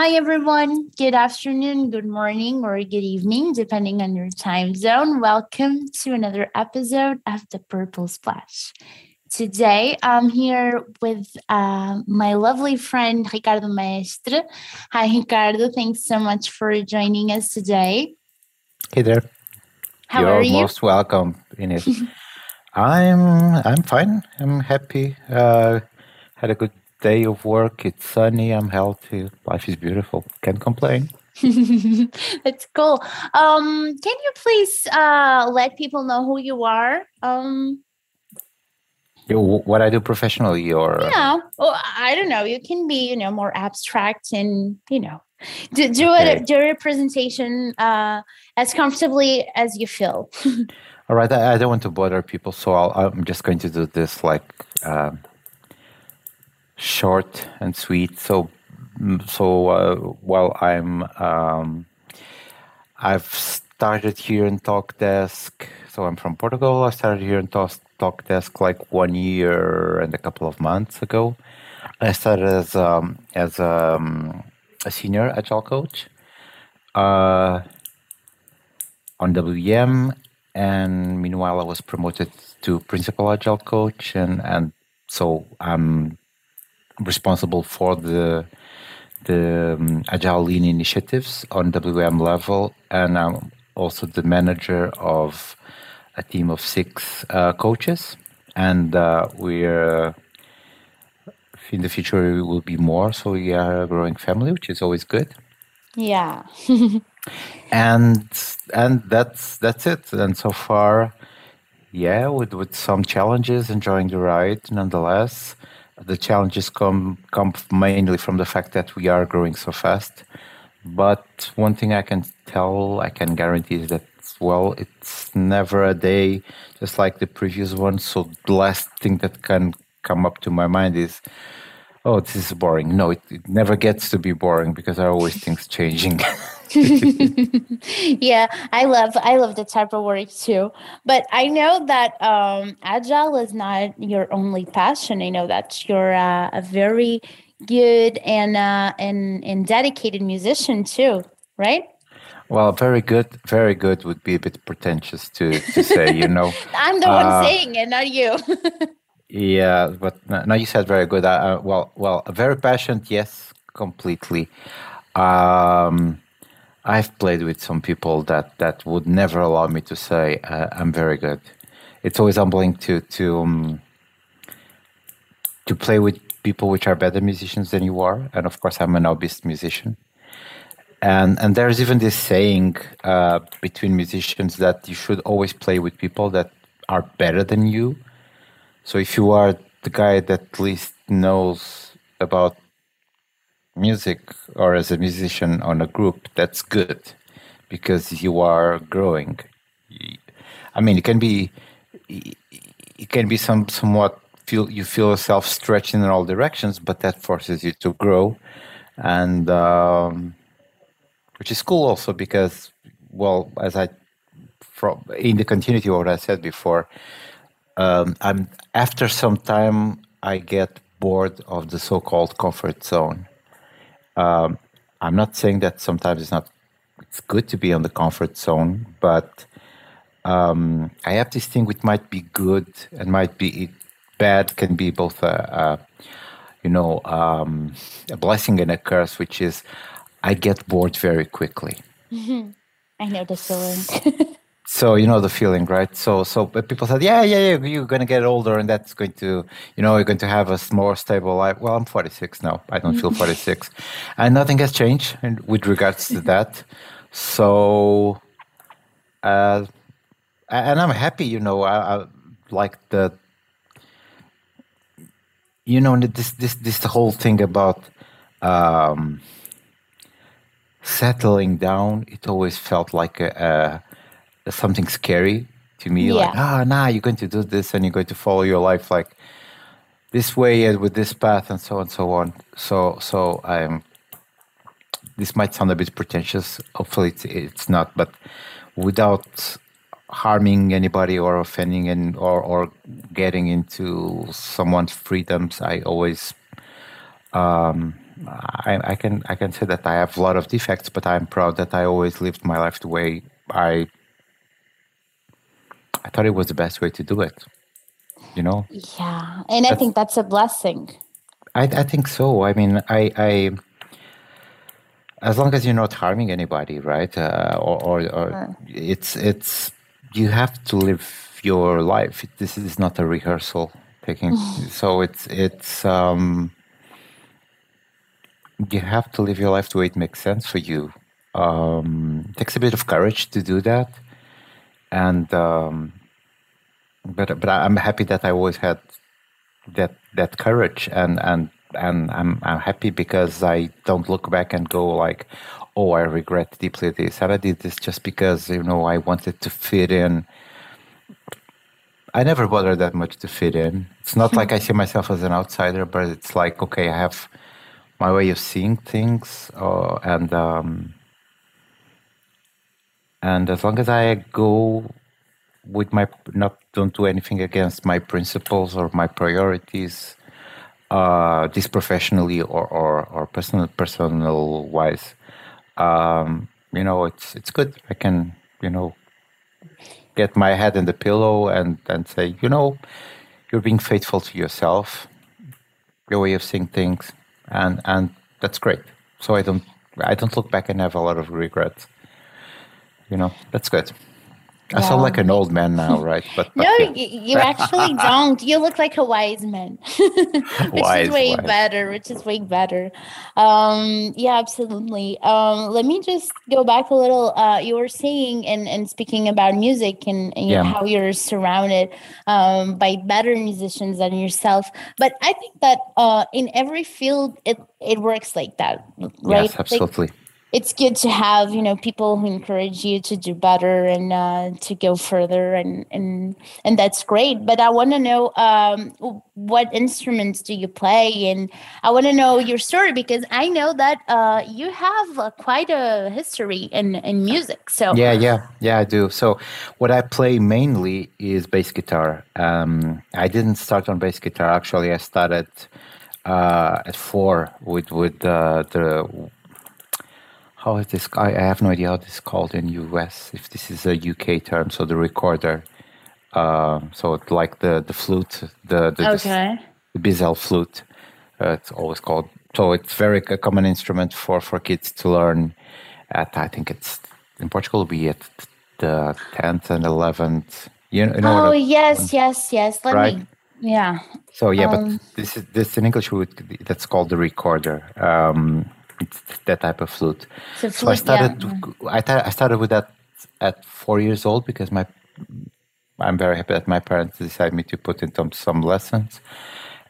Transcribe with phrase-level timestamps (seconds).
[0.00, 0.90] Hi, everyone.
[0.96, 5.18] Good afternoon, good morning, or good evening, depending on your time zone.
[5.18, 8.72] Welcome to another episode of The Purple Splash.
[9.28, 14.44] Today, I'm here with uh, my lovely friend Ricardo Mestre.
[14.92, 15.68] Hi, Ricardo.
[15.68, 18.14] Thanks so much for joining us today.
[18.94, 19.24] Hey there.
[20.06, 20.52] How You're are you?
[20.52, 21.88] most welcome, Ines.
[22.72, 24.22] I'm I'm fine.
[24.38, 25.16] I'm happy.
[25.28, 25.80] Uh,
[26.36, 27.84] had a good day of work.
[27.84, 28.52] It's sunny.
[28.52, 29.30] I'm healthy.
[29.46, 30.24] Life is beautiful.
[30.42, 31.10] Can't complain.
[32.44, 33.00] That's cool.
[33.34, 37.02] Um, can you please uh, let people know who you are?
[37.22, 37.82] Um,
[39.28, 41.36] what I do professionally, or yeah.
[41.58, 42.44] Well, I don't know.
[42.44, 45.20] You can be, you know, more abstract and, you know,
[45.74, 46.36] do, do Okay.
[46.36, 48.22] it, do your presentation uh,
[48.56, 50.30] as comfortably as you feel.
[51.08, 51.30] all right.
[51.30, 54.24] I, I don't want to bother people, so I'll, I'm just going to do this
[54.24, 54.42] like
[54.84, 55.18] um
[56.78, 58.18] short and sweet.
[58.18, 58.48] So,
[58.98, 61.86] mm, so uh, while I'm um,
[62.96, 65.52] I've started here in TalkDesk.
[65.88, 66.84] So I'm from Portugal.
[66.84, 71.36] I started here in Talk- TalkDesk like one year and a couple of months ago.
[72.00, 74.44] I started as um, as um,
[74.84, 76.08] a senior agile coach
[76.94, 77.62] uh,
[79.20, 80.12] on WM,
[80.54, 82.30] and meanwhile I was promoted
[82.62, 84.72] to principal agile coach, and and
[85.08, 86.18] so I'm
[87.00, 88.46] responsible for the
[89.24, 95.56] the um, agile lean initiatives on WM level, and I'm also the manager of
[96.16, 98.16] a team of six uh, coaches,
[98.56, 100.14] and uh, we're
[101.70, 103.12] in the future we will be more.
[103.12, 105.34] So we are a growing family, which is always good.
[105.96, 106.44] yeah.
[107.70, 108.28] And
[108.72, 110.12] and that's that's it.
[110.12, 111.14] And so far,
[111.92, 115.56] yeah, with with some challenges, enjoying the ride nonetheless.
[116.04, 120.24] The challenges come come mainly from the fact that we are growing so fast.
[120.84, 124.04] But one thing I can tell, I can guarantee is that
[124.40, 126.42] well, it's never a day
[126.78, 127.98] just like the previous one.
[127.98, 131.20] So the last thing that can come up to my mind is,
[132.08, 132.96] oh, this is boring.
[132.96, 136.20] No, it, it never gets to be boring because there are always things changing.
[136.74, 140.70] yeah, I love I love the type of work too.
[141.04, 145.22] But I know that um, agile is not your only passion.
[145.22, 147.20] I know that you're uh, a very
[147.66, 151.22] good and uh, and and dedicated musician too,
[151.56, 151.84] right?
[152.50, 156.50] Well, very good, very good would be a bit pretentious to, to say, you know.
[156.74, 158.38] I'm the Uh, one saying it, not you.
[159.28, 161.24] Yeah, but no, no, you said very good.
[161.24, 161.28] Uh,
[161.58, 164.48] uh, well, well, very passionate, yes, completely.
[165.14, 166.20] Um,
[166.84, 170.92] I've played with some people that that would never allow me to say uh, I'm
[170.92, 171.40] very good.
[172.02, 173.82] It's always humbling to to um,
[175.66, 178.96] to play with people which are better musicians than you are, and of course, I'm
[178.96, 179.96] an novice musician.
[181.02, 185.96] And and there's even this saying uh, between musicians that you should always play with
[185.98, 186.50] people that
[186.88, 187.96] are better than you.
[188.88, 192.56] So if you are the guy that at least knows about
[193.76, 194.18] music
[194.56, 197.02] or as a musician on a group, that's good
[197.68, 199.40] because you are growing.
[200.74, 201.52] I mean, it can be
[202.08, 207.20] it can be some somewhat feel you feel yourself stretching in all directions, but that
[207.20, 208.38] forces you to grow,
[208.96, 210.34] and um,
[211.38, 212.72] which is cool also because
[213.10, 213.90] well, as I
[214.62, 216.88] from in the continuity of what I said before,
[217.78, 223.28] um, I'm after some time I get bored of the so-called comfort zone.
[224.16, 224.58] Um,
[225.00, 226.48] I'm not saying that sometimes it's not
[227.02, 229.46] it's good to be on the comfort zone, but
[230.24, 233.70] um, I have this thing which might be good and might be
[234.18, 236.04] bad, can be both a, a
[236.64, 237.74] you know um,
[238.10, 239.62] a blessing and a curse, which is
[240.24, 241.78] I get bored very quickly.
[243.00, 244.34] I know the feeling.
[244.78, 245.92] So you know the feeling, right?
[245.96, 249.10] So so but people said, yeah, yeah, yeah, you're gonna get older, and that's going
[249.14, 249.44] to,
[249.74, 251.58] you know, you're going to have a more stable life.
[251.58, 252.62] Well, I'm 46 now.
[252.70, 253.70] I don't feel 46,
[254.16, 256.62] and nothing has changed in, with regards to that.
[257.10, 258.20] So,
[259.24, 259.66] uh,
[260.48, 261.24] and I'm happy.
[261.24, 262.06] You know, I, I
[262.52, 263.12] like the,
[265.64, 267.82] you know, this this this whole thing about
[268.42, 269.22] um,
[270.82, 272.04] settling down.
[272.06, 273.82] It always felt like a,
[274.50, 275.46] something scary
[275.80, 276.12] to me.
[276.12, 276.60] Like, Yeah.
[276.60, 279.16] ah, nah, you're going to do this and you're going to follow your life like
[280.12, 282.32] this way and with this path and so on and so on.
[282.56, 283.82] So, so I'm.
[285.16, 286.60] This might sound a bit pretentious.
[286.76, 287.96] Hopefully, it's, it's not.
[287.96, 288.10] But
[288.76, 289.56] without
[290.10, 292.70] harming anybody or offending and or or
[293.12, 296.34] getting into someone's freedoms, I always
[297.32, 297.94] um,
[298.28, 301.26] I, I can I can say that I have a lot of defects, but I'm
[301.26, 303.88] proud that I always lived my life the way I
[306.04, 307.44] I thought it was the best way to do it.
[308.34, 308.66] You know.
[308.70, 310.90] Yeah, and I think that's a blessing.
[311.54, 312.42] I I think so.
[312.42, 313.50] I mean, I I
[315.22, 317.16] as long as you're not harming anybody, right?
[317.16, 318.56] Uh, or or, or sure.
[318.68, 319.72] it's it's
[320.14, 322.24] you have to live your life.
[322.38, 323.72] This is not a rehearsal.
[324.04, 324.36] Taking
[324.80, 326.50] so it's it's um
[328.70, 330.92] you have to live your life the way it makes sense for you.
[331.34, 333.92] Um, it takes a bit of courage to do that,
[334.90, 335.92] and um,
[337.04, 338.78] but but I'm happy that I always had
[339.74, 344.68] that that courage, and and and I'm I'm happy because I don't look back and
[344.68, 345.26] go like,
[345.76, 349.40] oh, I regret deeply this, and I did this just because you know I wanted
[349.42, 350.26] to fit in.
[352.14, 353.86] I never bother that much to fit in.
[354.00, 357.28] It's not like I see myself as an outsider, but it's like okay, I have
[358.00, 360.94] my way of seeing things, uh, and um,
[363.22, 364.84] and as long as I go
[365.66, 370.16] with my not don't do anything against my principles or my priorities,
[370.90, 375.14] uh, this professionally or or, or personal personal wise,
[375.76, 377.80] um, you know, it's it's good.
[377.90, 378.94] I can you know
[380.16, 382.78] get my head in the pillow and and say, you know,
[383.50, 385.08] you're being faithful to yourself,
[386.10, 387.12] your way of seeing things,
[387.48, 388.10] and and
[388.40, 388.82] that's great.
[389.20, 389.64] So I don't
[390.00, 391.88] I don't look back and have a lot of regrets.
[393.10, 393.92] You know, that's good.
[394.74, 396.24] I sound like an old man now, right?
[396.36, 396.90] But, but no, yeah.
[396.90, 398.42] you, you actually don't.
[398.42, 401.46] You look like a wise man, which wise, is way wise.
[401.46, 401.90] better.
[401.90, 402.90] Which is way better.
[403.36, 405.18] Um, yeah, absolutely.
[405.20, 407.32] Um, let me just go back a little.
[407.34, 410.62] Uh, you were saying and and speaking about music and, and yeah.
[410.64, 411.88] how you're surrounded
[412.26, 414.70] um, by better musicians than yourself.
[414.98, 418.84] But I think that uh, in every field, it it works like that,
[419.22, 419.44] right?
[419.44, 420.08] Yes, absolutely.
[420.08, 420.16] Like,
[420.52, 424.50] it's good to have you know people who encourage you to do better and uh,
[424.60, 427.44] to go further and and and that's great.
[427.44, 428.90] But i want to know um,
[429.34, 431.28] what instruments do you play?
[431.28, 431.50] And
[431.82, 435.70] i want to know your story because i know that uh, you have uh, quite
[435.70, 439.10] a history in in music so yeah yeah yeah i do.
[439.10, 439.38] So
[439.78, 442.24] what i play mainly is bass guitar.
[442.36, 444.50] Um, i didn't start on bass guitar.
[444.50, 445.48] Actually i started
[446.24, 449.30] uh, at four with with uh, the
[450.58, 451.08] how is this?
[451.16, 453.30] I, I have no idea how this is called in US.
[453.32, 455.62] If this is a UK term, so the recorder.
[456.32, 459.56] Uh, so like the the flute, the the, okay.
[459.56, 459.58] the,
[459.94, 460.82] the bisel flute.
[461.40, 462.28] Uh, it's always called.
[462.56, 465.54] So it's very a common instrument for for kids to learn.
[466.10, 467.00] At I think it's
[467.38, 468.22] in Portugal, be at
[468.78, 470.68] the tenth and eleventh.
[470.90, 472.84] You know, you know oh yes, yes, yes.
[472.84, 473.18] Let right?
[473.18, 473.26] me.
[473.60, 474.00] Yeah.
[474.32, 476.10] So yeah, um, but this is this in English
[476.66, 477.84] that's called the recorder.
[477.96, 478.68] Um,
[479.44, 480.26] that type of flute.
[480.56, 481.42] So, flute, so I started.
[481.42, 481.90] Yeah.
[481.90, 482.92] I, th- I started with that
[483.40, 484.86] at four years old because my
[486.00, 489.20] I'm very happy that my parents decided me to put into some lessons,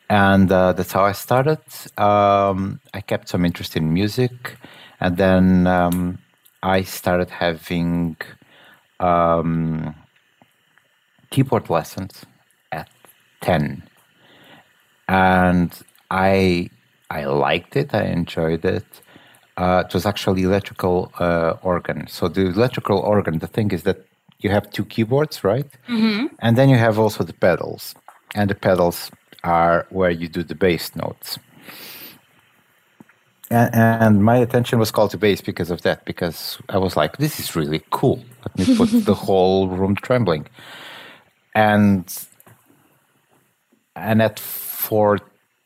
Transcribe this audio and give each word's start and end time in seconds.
and 0.09 0.51
uh, 0.51 0.73
that's 0.73 0.93
how 0.93 1.05
I 1.05 1.13
started. 1.13 1.61
Um, 1.99 2.81
I 2.95 3.01
kept 3.01 3.29
some 3.29 3.45
interest 3.45 3.77
in 3.77 3.93
music, 3.93 4.57
and 5.01 5.17
then 5.17 5.67
um, 5.67 6.19
I 6.63 6.83
started 6.83 7.31
having 7.31 8.17
um, 9.01 9.95
keyboard 11.31 11.69
lessons 11.69 12.25
at 12.73 12.89
ten, 13.43 13.83
and 15.09 15.73
I 16.11 16.71
I 17.11 17.25
liked 17.25 17.77
it. 17.77 17.95
I 17.95 18.05
enjoyed 18.05 18.65
it. 18.65 19.03
Uh, 19.59 19.83
it 19.85 19.93
was 19.93 20.07
actually 20.07 20.43
electrical 20.43 21.11
uh, 21.19 21.55
organ. 21.63 22.07
So 22.07 22.29
the 22.29 22.47
electrical 22.47 22.99
organ, 22.99 23.41
the 23.41 23.49
thing 23.49 23.73
is 23.73 23.83
that 23.83 23.99
you 24.39 24.51
have 24.51 24.71
two 24.71 24.85
keyboards, 24.85 25.43
right? 25.43 25.67
Mm-hmm. 25.89 26.27
And 26.39 26.57
then 26.57 26.69
you 26.69 26.77
have 26.77 26.97
also 26.97 27.25
the 27.25 27.33
pedals, 27.33 27.97
and 28.37 28.49
the 28.49 28.55
pedals 28.55 29.11
are 29.43 29.87
where 29.91 30.11
you 30.11 30.29
do 30.29 30.45
the 30.45 30.55
bass 30.55 30.95
notes. 30.95 31.39
And, 33.51 33.75
and 33.75 34.25
my 34.25 34.37
attention 34.37 34.79
was 34.79 34.93
called 34.93 35.11
to 35.11 35.19
bass 35.19 35.41
because 35.41 35.73
of 35.73 35.83
that, 35.83 36.05
because 36.05 36.59
I 36.69 36.79
was 36.79 36.97
like, 36.97 37.17
"This 37.17 37.41
is 37.41 37.57
really 37.57 37.83
cool." 37.91 38.23
Let 38.45 38.69
me 38.69 38.77
put 38.77 38.91
the 39.05 39.15
whole 39.27 39.69
room 39.69 39.97
trembling. 39.97 40.47
And 41.57 42.05
and 43.97 44.23
at 44.23 44.39
four 44.39 45.19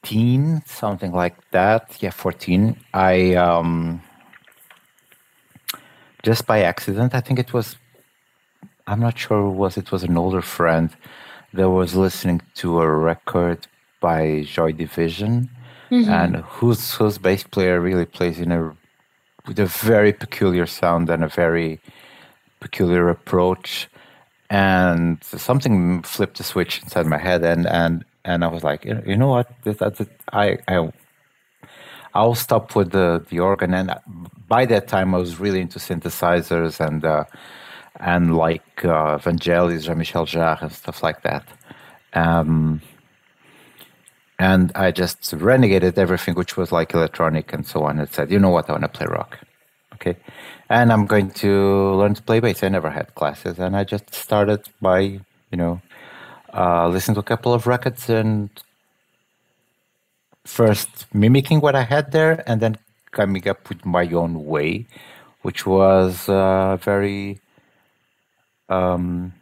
14, 0.02 0.62
something 0.66 1.12
like 1.12 1.36
that. 1.52 1.96
Yeah, 2.00 2.10
14. 2.10 2.76
I 2.92 3.34
um, 3.34 4.02
just 6.24 6.46
by 6.46 6.62
accident, 6.62 7.14
I 7.14 7.20
think 7.20 7.38
it 7.38 7.52
was. 7.52 7.76
I'm 8.88 8.98
not 8.98 9.16
sure 9.16 9.40
who 9.42 9.50
was 9.50 9.76
it 9.76 9.92
was 9.92 10.02
an 10.02 10.18
older 10.18 10.42
friend 10.42 10.90
that 11.54 11.70
was 11.70 11.94
listening 11.94 12.42
to 12.56 12.80
a 12.80 12.90
record 12.90 13.68
by 14.00 14.42
Joy 14.42 14.72
Division, 14.72 15.48
mm-hmm. 15.90 16.10
and 16.10 16.36
whose 16.36 16.94
whose 16.94 17.18
bass 17.18 17.44
player 17.44 17.80
really 17.80 18.06
plays 18.06 18.40
in 18.40 18.50
a 18.50 18.76
with 19.46 19.60
a 19.60 19.66
very 19.66 20.12
peculiar 20.12 20.66
sound 20.66 21.10
and 21.10 21.22
a 21.22 21.28
very 21.28 21.80
peculiar 22.60 23.08
approach 23.08 23.88
and 24.50 25.22
something 25.24 26.02
flipped 26.02 26.38
a 26.38 26.44
switch 26.44 26.80
inside 26.82 27.06
my 27.06 27.18
head 27.18 27.42
and 27.42 27.66
and 27.66 28.04
and 28.24 28.44
I 28.44 28.48
was 28.48 28.62
like, 28.64 28.84
you 28.84 29.16
know 29.16 29.28
what. 29.28 29.50
I 30.32 30.58
I 30.68 30.92
I'll 32.14 32.34
stop 32.34 32.76
with 32.76 32.92
the 32.92 33.24
the 33.28 33.40
organ. 33.40 33.74
And 33.74 33.94
by 34.48 34.66
that 34.66 34.88
time, 34.88 35.14
I 35.14 35.18
was 35.18 35.40
really 35.40 35.60
into 35.60 35.78
synthesizers 35.78 36.80
and 36.80 37.04
uh, 37.04 37.24
and 37.96 38.36
like 38.36 38.84
uh, 38.84 39.18
Vangelis, 39.18 39.84
Jean-Michel 39.84 40.26
Jarre, 40.26 40.62
and 40.62 40.72
stuff 40.72 41.02
like 41.02 41.22
that. 41.22 41.46
Um, 42.14 42.82
and 44.38 44.72
I 44.74 44.90
just 44.90 45.32
renegated 45.32 45.98
everything 45.98 46.34
which 46.34 46.56
was 46.56 46.72
like 46.72 46.94
electronic 46.94 47.52
and 47.52 47.66
so 47.66 47.84
on. 47.84 47.98
And 47.98 48.08
said, 48.10 48.30
you 48.30 48.38
know 48.38 48.50
what, 48.50 48.68
I 48.68 48.72
want 48.72 48.82
to 48.82 48.88
play 48.88 49.06
rock. 49.08 49.38
Okay, 49.94 50.16
and 50.68 50.92
I'm 50.92 51.06
going 51.06 51.30
to 51.42 51.94
learn 51.94 52.14
to 52.14 52.22
play 52.22 52.40
bass. 52.40 52.62
I 52.62 52.68
never 52.68 52.90
had 52.90 53.14
classes, 53.14 53.58
and 53.58 53.76
I 53.76 53.84
just 53.84 54.14
started 54.14 54.68
by 54.80 55.00
you 55.00 55.56
know 55.56 55.80
uh, 56.52 56.88
listened 56.88 57.16
to 57.16 57.20
a 57.20 57.24
couple 57.24 57.52
of 57.52 57.66
records 57.66 58.08
and 58.08 58.50
first 60.44 61.06
mimicking 61.14 61.60
what 61.60 61.74
I 61.74 61.82
had 61.82 62.12
there 62.12 62.42
and 62.46 62.60
then 62.60 62.76
coming 63.10 63.46
up 63.48 63.68
with 63.68 63.84
my 63.86 64.06
own 64.08 64.44
way, 64.44 64.86
which 65.42 65.66
was 65.66 66.28
uh, 66.28 66.76
very 66.76 67.40
um, 68.68 69.32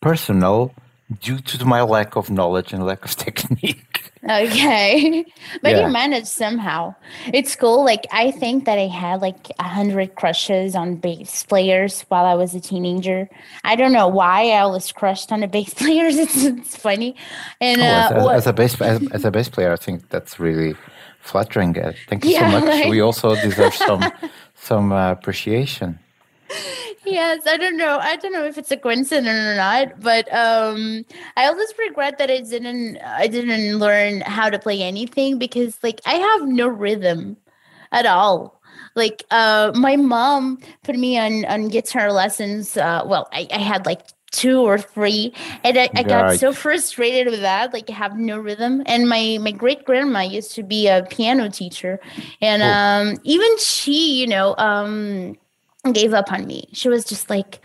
personal 0.00 0.74
due 1.20 1.38
to 1.38 1.64
my 1.64 1.82
lack 1.82 2.16
of 2.16 2.30
knowledge 2.30 2.72
and 2.72 2.84
lack 2.84 3.04
of 3.04 3.16
technique. 3.26 3.89
Okay. 4.28 5.24
but 5.62 5.72
yeah. 5.72 5.86
you 5.86 5.92
managed 5.92 6.26
somehow. 6.26 6.94
It's 7.32 7.56
cool. 7.56 7.84
Like 7.84 8.06
I 8.12 8.30
think 8.30 8.66
that 8.66 8.78
I 8.78 8.86
had 8.86 9.22
like 9.22 9.50
a 9.58 9.68
hundred 9.68 10.14
crushes 10.14 10.74
on 10.74 10.96
bass 10.96 11.44
players 11.44 12.02
while 12.08 12.26
I 12.26 12.34
was 12.34 12.54
a 12.54 12.60
teenager. 12.60 13.28
I 13.64 13.76
don't 13.76 13.92
know 13.92 14.08
why 14.08 14.50
I 14.50 14.66
was 14.66 14.92
crushed 14.92 15.32
on 15.32 15.40
the 15.40 15.48
bass 15.48 15.72
players. 15.82 16.16
It's, 16.16 16.44
it's 16.44 16.76
funny. 16.76 17.16
And 17.60 17.80
oh, 17.80 17.84
uh, 17.84 18.28
as, 18.28 18.42
as, 18.42 18.46
a 18.46 18.52
bass 18.52 18.80
as, 18.80 19.08
as, 19.12 19.24
a 19.24 19.30
bass 19.30 19.48
player, 19.48 19.72
I 19.72 19.76
think 19.76 20.08
that's 20.10 20.38
really 20.38 20.74
flattering. 21.20 21.78
Uh, 21.78 21.92
thank 22.08 22.24
you 22.24 22.32
yeah, 22.32 22.50
so 22.50 22.60
much. 22.60 22.68
Like... 22.68 22.88
We 22.88 23.00
also 23.00 23.34
deserve 23.42 23.74
some 23.74 24.04
some 24.54 24.92
uh, 24.92 25.12
appreciation 25.12 25.98
yes 27.04 27.46
i 27.46 27.56
don't 27.56 27.76
know. 27.76 27.98
I 28.00 28.16
don't 28.16 28.32
know 28.32 28.44
if 28.44 28.58
it's 28.58 28.70
a 28.70 28.76
coincidence 28.76 29.28
or 29.28 29.56
not 29.56 30.00
but 30.00 30.32
um 30.34 31.04
i 31.36 31.46
always 31.46 31.72
regret 31.78 32.18
that 32.18 32.30
i 32.30 32.40
didn't 32.40 32.98
i 32.98 33.26
didn't 33.26 33.78
learn 33.78 34.20
how 34.22 34.50
to 34.50 34.58
play 34.58 34.82
anything 34.82 35.38
because 35.38 35.78
like 35.82 36.00
i 36.06 36.14
have 36.14 36.48
no 36.48 36.68
rhythm 36.68 37.36
at 37.92 38.06
all. 38.06 38.60
Like 38.94 39.24
uh 39.30 39.72
my 39.74 39.96
mom 39.96 40.58
put 40.82 40.96
me 40.96 41.18
on 41.18 41.44
on 41.46 41.68
guitar 41.68 42.12
lessons 42.12 42.76
uh 42.76 43.02
well 43.06 43.28
i, 43.32 43.46
I 43.52 43.58
had 43.58 43.86
like 43.86 44.02
two 44.32 44.60
or 44.62 44.78
three 44.78 45.32
and 45.64 45.76
I, 45.76 45.90
I 45.96 46.02
got 46.04 46.30
so 46.30 46.52
frustrated 46.52 47.28
with 47.30 47.40
that 47.40 47.72
like 47.72 47.90
I 47.90 47.92
have 47.94 48.16
no 48.16 48.38
rhythm. 48.38 48.82
And 48.86 49.08
my 49.08 49.38
my 49.40 49.50
great 49.52 49.84
grandma 49.84 50.20
used 50.20 50.54
to 50.54 50.62
be 50.62 50.88
a 50.88 51.04
piano 51.10 51.48
teacher 51.50 52.00
and 52.40 52.62
um 52.62 53.20
even 53.24 53.58
she 53.58 54.20
you 54.20 54.26
know 54.26 54.54
um 54.58 55.36
gave 55.92 56.12
up 56.12 56.32
on 56.32 56.46
me. 56.46 56.68
She 56.72 56.88
was 56.88 57.04
just 57.04 57.30
like, 57.30 57.60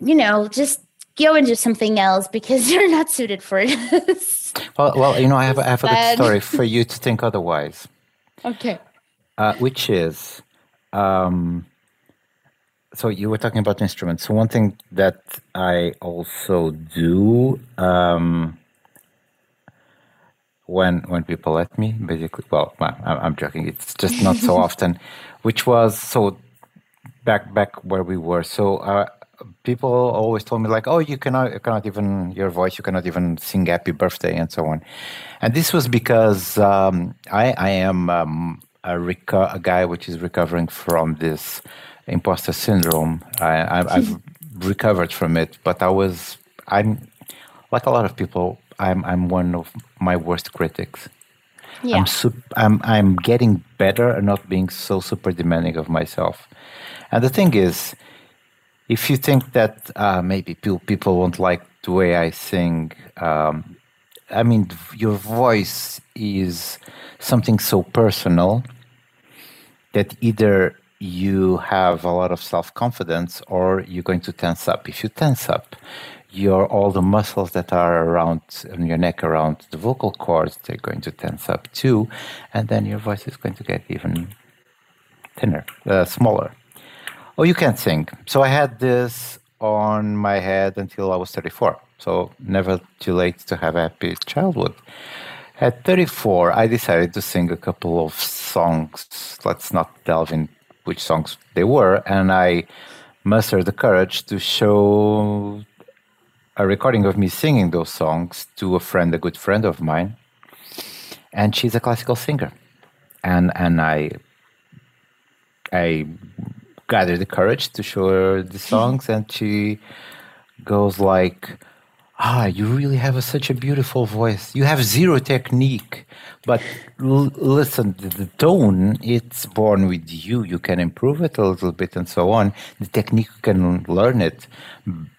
you 0.00 0.14
know, 0.14 0.48
just 0.48 0.80
go 1.16 1.34
into 1.34 1.56
something 1.56 1.98
else 1.98 2.28
because 2.28 2.70
you're 2.70 2.90
not 2.90 3.10
suited 3.10 3.42
for 3.42 3.64
this. 3.66 4.52
Well, 4.78 4.92
well, 4.96 5.20
you 5.20 5.28
know, 5.28 5.36
I 5.36 5.44
have, 5.44 5.58
I 5.58 5.64
have 5.64 5.84
a 5.84 5.88
good 5.88 6.14
story 6.16 6.40
for 6.40 6.64
you 6.64 6.84
to 6.84 6.96
think 6.96 7.22
otherwise. 7.22 7.88
Okay. 8.44 8.78
Uh, 9.36 9.54
which 9.54 9.90
is, 9.90 10.42
um, 10.92 11.66
so 12.94 13.08
you 13.08 13.28
were 13.28 13.38
talking 13.38 13.58
about 13.58 13.80
instruments. 13.82 14.24
So 14.24 14.34
one 14.34 14.48
thing 14.48 14.76
that 14.92 15.40
I 15.54 15.94
also 16.00 16.70
do 16.70 17.58
um, 17.76 18.56
when 20.66 21.00
when 21.08 21.24
people 21.24 21.54
let 21.54 21.76
me, 21.76 21.92
basically, 21.92 22.44
well, 22.50 22.74
I'm, 22.80 22.94
I'm 23.04 23.36
joking. 23.36 23.66
It's 23.66 23.94
just 23.94 24.22
not 24.22 24.36
so 24.36 24.56
often. 24.66 24.98
Which 25.42 25.66
was 25.66 25.98
so 25.98 26.38
back 27.24 27.52
back 27.54 27.82
where 27.84 28.02
we 28.02 28.16
were. 28.16 28.42
So 28.42 28.78
uh, 28.78 29.06
people 29.62 29.90
always 29.90 30.44
told 30.44 30.62
me 30.62 30.68
like, 30.68 30.86
"Oh, 30.86 30.98
you 30.98 31.18
cannot, 31.18 31.52
you 31.52 31.60
cannot 31.60 31.86
even 31.86 32.32
your 32.32 32.50
voice, 32.50 32.78
you 32.78 32.84
cannot 32.84 33.06
even 33.06 33.38
sing 33.38 33.66
Happy 33.66 33.92
Birthday 33.92 34.36
and 34.36 34.50
so 34.50 34.66
on." 34.66 34.82
And 35.40 35.54
this 35.54 35.72
was 35.72 35.88
because 35.88 36.58
um, 36.58 37.14
I 37.30 37.54
I 37.56 37.70
am 37.70 38.10
um, 38.10 38.62
a, 38.84 38.92
reco- 38.92 39.54
a 39.54 39.58
guy 39.58 39.84
which 39.84 40.08
is 40.08 40.20
recovering 40.20 40.68
from 40.68 41.16
this 41.16 41.62
imposter 42.06 42.52
syndrome. 42.52 43.24
I, 43.40 43.80
I, 43.80 43.94
have 43.94 44.20
recovered 44.58 45.12
from 45.12 45.36
it, 45.36 45.58
but 45.64 45.82
I 45.82 45.88
was 45.88 46.36
I'm 46.68 47.08
like 47.72 47.86
a 47.86 47.90
lot 47.90 48.04
of 48.04 48.16
people. 48.16 48.58
I'm 48.78 49.04
I'm 49.04 49.28
one 49.28 49.54
of 49.54 49.72
my 50.00 50.16
worst 50.16 50.52
critics. 50.52 51.08
Yeah. 51.82 51.96
I'm, 51.98 52.06
sup- 52.06 52.52
I'm 52.56 52.80
I'm 52.82 53.16
getting 53.16 53.62
better 53.78 54.10
at 54.10 54.24
not 54.24 54.48
being 54.48 54.68
so 54.68 55.00
super 55.00 55.32
demanding 55.32 55.76
of 55.76 55.88
myself. 55.88 56.48
And 57.10 57.22
the 57.22 57.28
thing 57.28 57.54
is, 57.54 57.94
if 58.88 59.10
you 59.10 59.16
think 59.16 59.52
that 59.52 59.90
uh, 59.96 60.22
maybe 60.22 60.54
people 60.54 61.18
won't 61.18 61.38
like 61.38 61.62
the 61.82 61.92
way 61.92 62.16
I 62.16 62.30
sing, 62.30 62.92
um, 63.18 63.76
I 64.30 64.42
mean, 64.42 64.70
your 64.96 65.16
voice 65.16 66.00
is 66.14 66.78
something 67.18 67.58
so 67.58 67.82
personal 67.82 68.64
that 69.92 70.14
either 70.20 70.76
you 70.98 71.58
have 71.58 72.04
a 72.04 72.10
lot 72.10 72.32
of 72.32 72.40
self 72.40 72.72
confidence 72.74 73.42
or 73.48 73.80
you're 73.86 74.02
going 74.02 74.20
to 74.22 74.32
tense 74.32 74.68
up. 74.68 74.88
If 74.88 75.02
you 75.02 75.08
tense 75.08 75.48
up, 75.48 75.76
your 76.34 76.66
all 76.66 76.90
the 76.90 77.02
muscles 77.02 77.52
that 77.52 77.72
are 77.72 78.04
around 78.04 78.40
in 78.72 78.86
your 78.86 78.98
neck 78.98 79.22
around 79.22 79.56
the 79.70 79.78
vocal 79.78 80.12
cords 80.12 80.58
they're 80.64 80.76
going 80.88 81.00
to 81.00 81.10
tense 81.10 81.48
up 81.48 81.72
too 81.72 82.08
and 82.52 82.68
then 82.68 82.84
your 82.84 82.98
voice 82.98 83.26
is 83.28 83.36
going 83.36 83.54
to 83.54 83.62
get 83.62 83.82
even 83.88 84.28
thinner 85.36 85.64
uh, 85.86 86.04
smaller 86.04 86.50
Oh, 87.36 87.42
you 87.42 87.54
can't 87.54 87.78
sing. 87.78 88.06
So 88.26 88.42
I 88.42 88.48
had 88.48 88.78
this 88.78 89.40
on 89.60 90.16
my 90.16 90.38
head 90.38 90.74
until 90.76 91.12
I 91.12 91.16
was 91.16 91.32
34. 91.32 91.76
So 91.98 92.30
never 92.38 92.80
too 93.00 93.14
late 93.14 93.38
to 93.48 93.56
have 93.56 93.74
a 93.74 93.82
happy 93.82 94.14
childhood. 94.24 94.74
At 95.60 95.84
34, 95.84 96.52
I 96.52 96.68
decided 96.68 97.12
to 97.14 97.22
sing 97.22 97.50
a 97.50 97.56
couple 97.56 98.04
of 98.04 98.14
songs. 98.14 99.38
Let's 99.44 99.72
not 99.72 99.90
delve 100.04 100.30
in 100.30 100.48
which 100.84 101.00
songs 101.00 101.36
they 101.54 101.64
were. 101.64 102.02
And 102.06 102.30
I 102.30 102.64
mustered 103.24 103.64
the 103.64 103.72
courage 103.72 104.26
to 104.26 104.38
show 104.38 105.64
a 106.56 106.66
recording 106.66 107.04
of 107.04 107.18
me 107.18 107.28
singing 107.28 107.70
those 107.70 107.90
songs 107.90 108.46
to 108.56 108.76
a 108.76 108.80
friend, 108.80 109.14
a 109.14 109.18
good 109.18 109.36
friend 109.36 109.64
of 109.64 109.80
mine. 109.80 110.16
And 111.32 111.54
she's 111.54 111.74
a 111.74 111.80
classical 111.80 112.14
singer. 112.14 112.52
And, 113.24 113.50
and 113.56 113.80
I, 113.80 114.10
I 115.72 116.06
gathered 116.88 117.18
the 117.18 117.26
courage 117.26 117.70
to 117.70 117.82
show 117.82 118.08
her 118.08 118.42
the 118.42 118.58
songs, 118.58 119.08
and 119.08 119.30
she 119.30 119.80
goes 120.64 121.00
like, 121.00 121.58
"Ah, 122.18 122.46
you 122.46 122.66
really 122.66 122.96
have 122.96 123.16
a, 123.16 123.22
such 123.22 123.50
a 123.50 123.54
beautiful 123.54 124.06
voice. 124.06 124.54
You 124.54 124.64
have 124.64 124.82
zero 124.82 125.18
technique, 125.18 126.06
but 126.46 126.62
listen, 126.98 127.94
the, 127.98 128.08
the, 128.08 128.26
tone 128.38 128.96
it's 129.02 129.46
born 129.46 129.88
with 129.88 130.08
you. 130.08 130.44
You 130.44 130.58
can 130.58 130.78
improve 130.80 131.20
it 131.22 131.38
a 131.38 131.46
little 131.46 131.72
bit, 131.72 131.96
and 131.96 132.08
so 132.08 132.30
on. 132.30 132.52
The 132.80 132.86
technique 132.86 133.28
you 133.36 133.42
can 133.42 133.84
learn 133.88 134.20
it. 134.20 134.46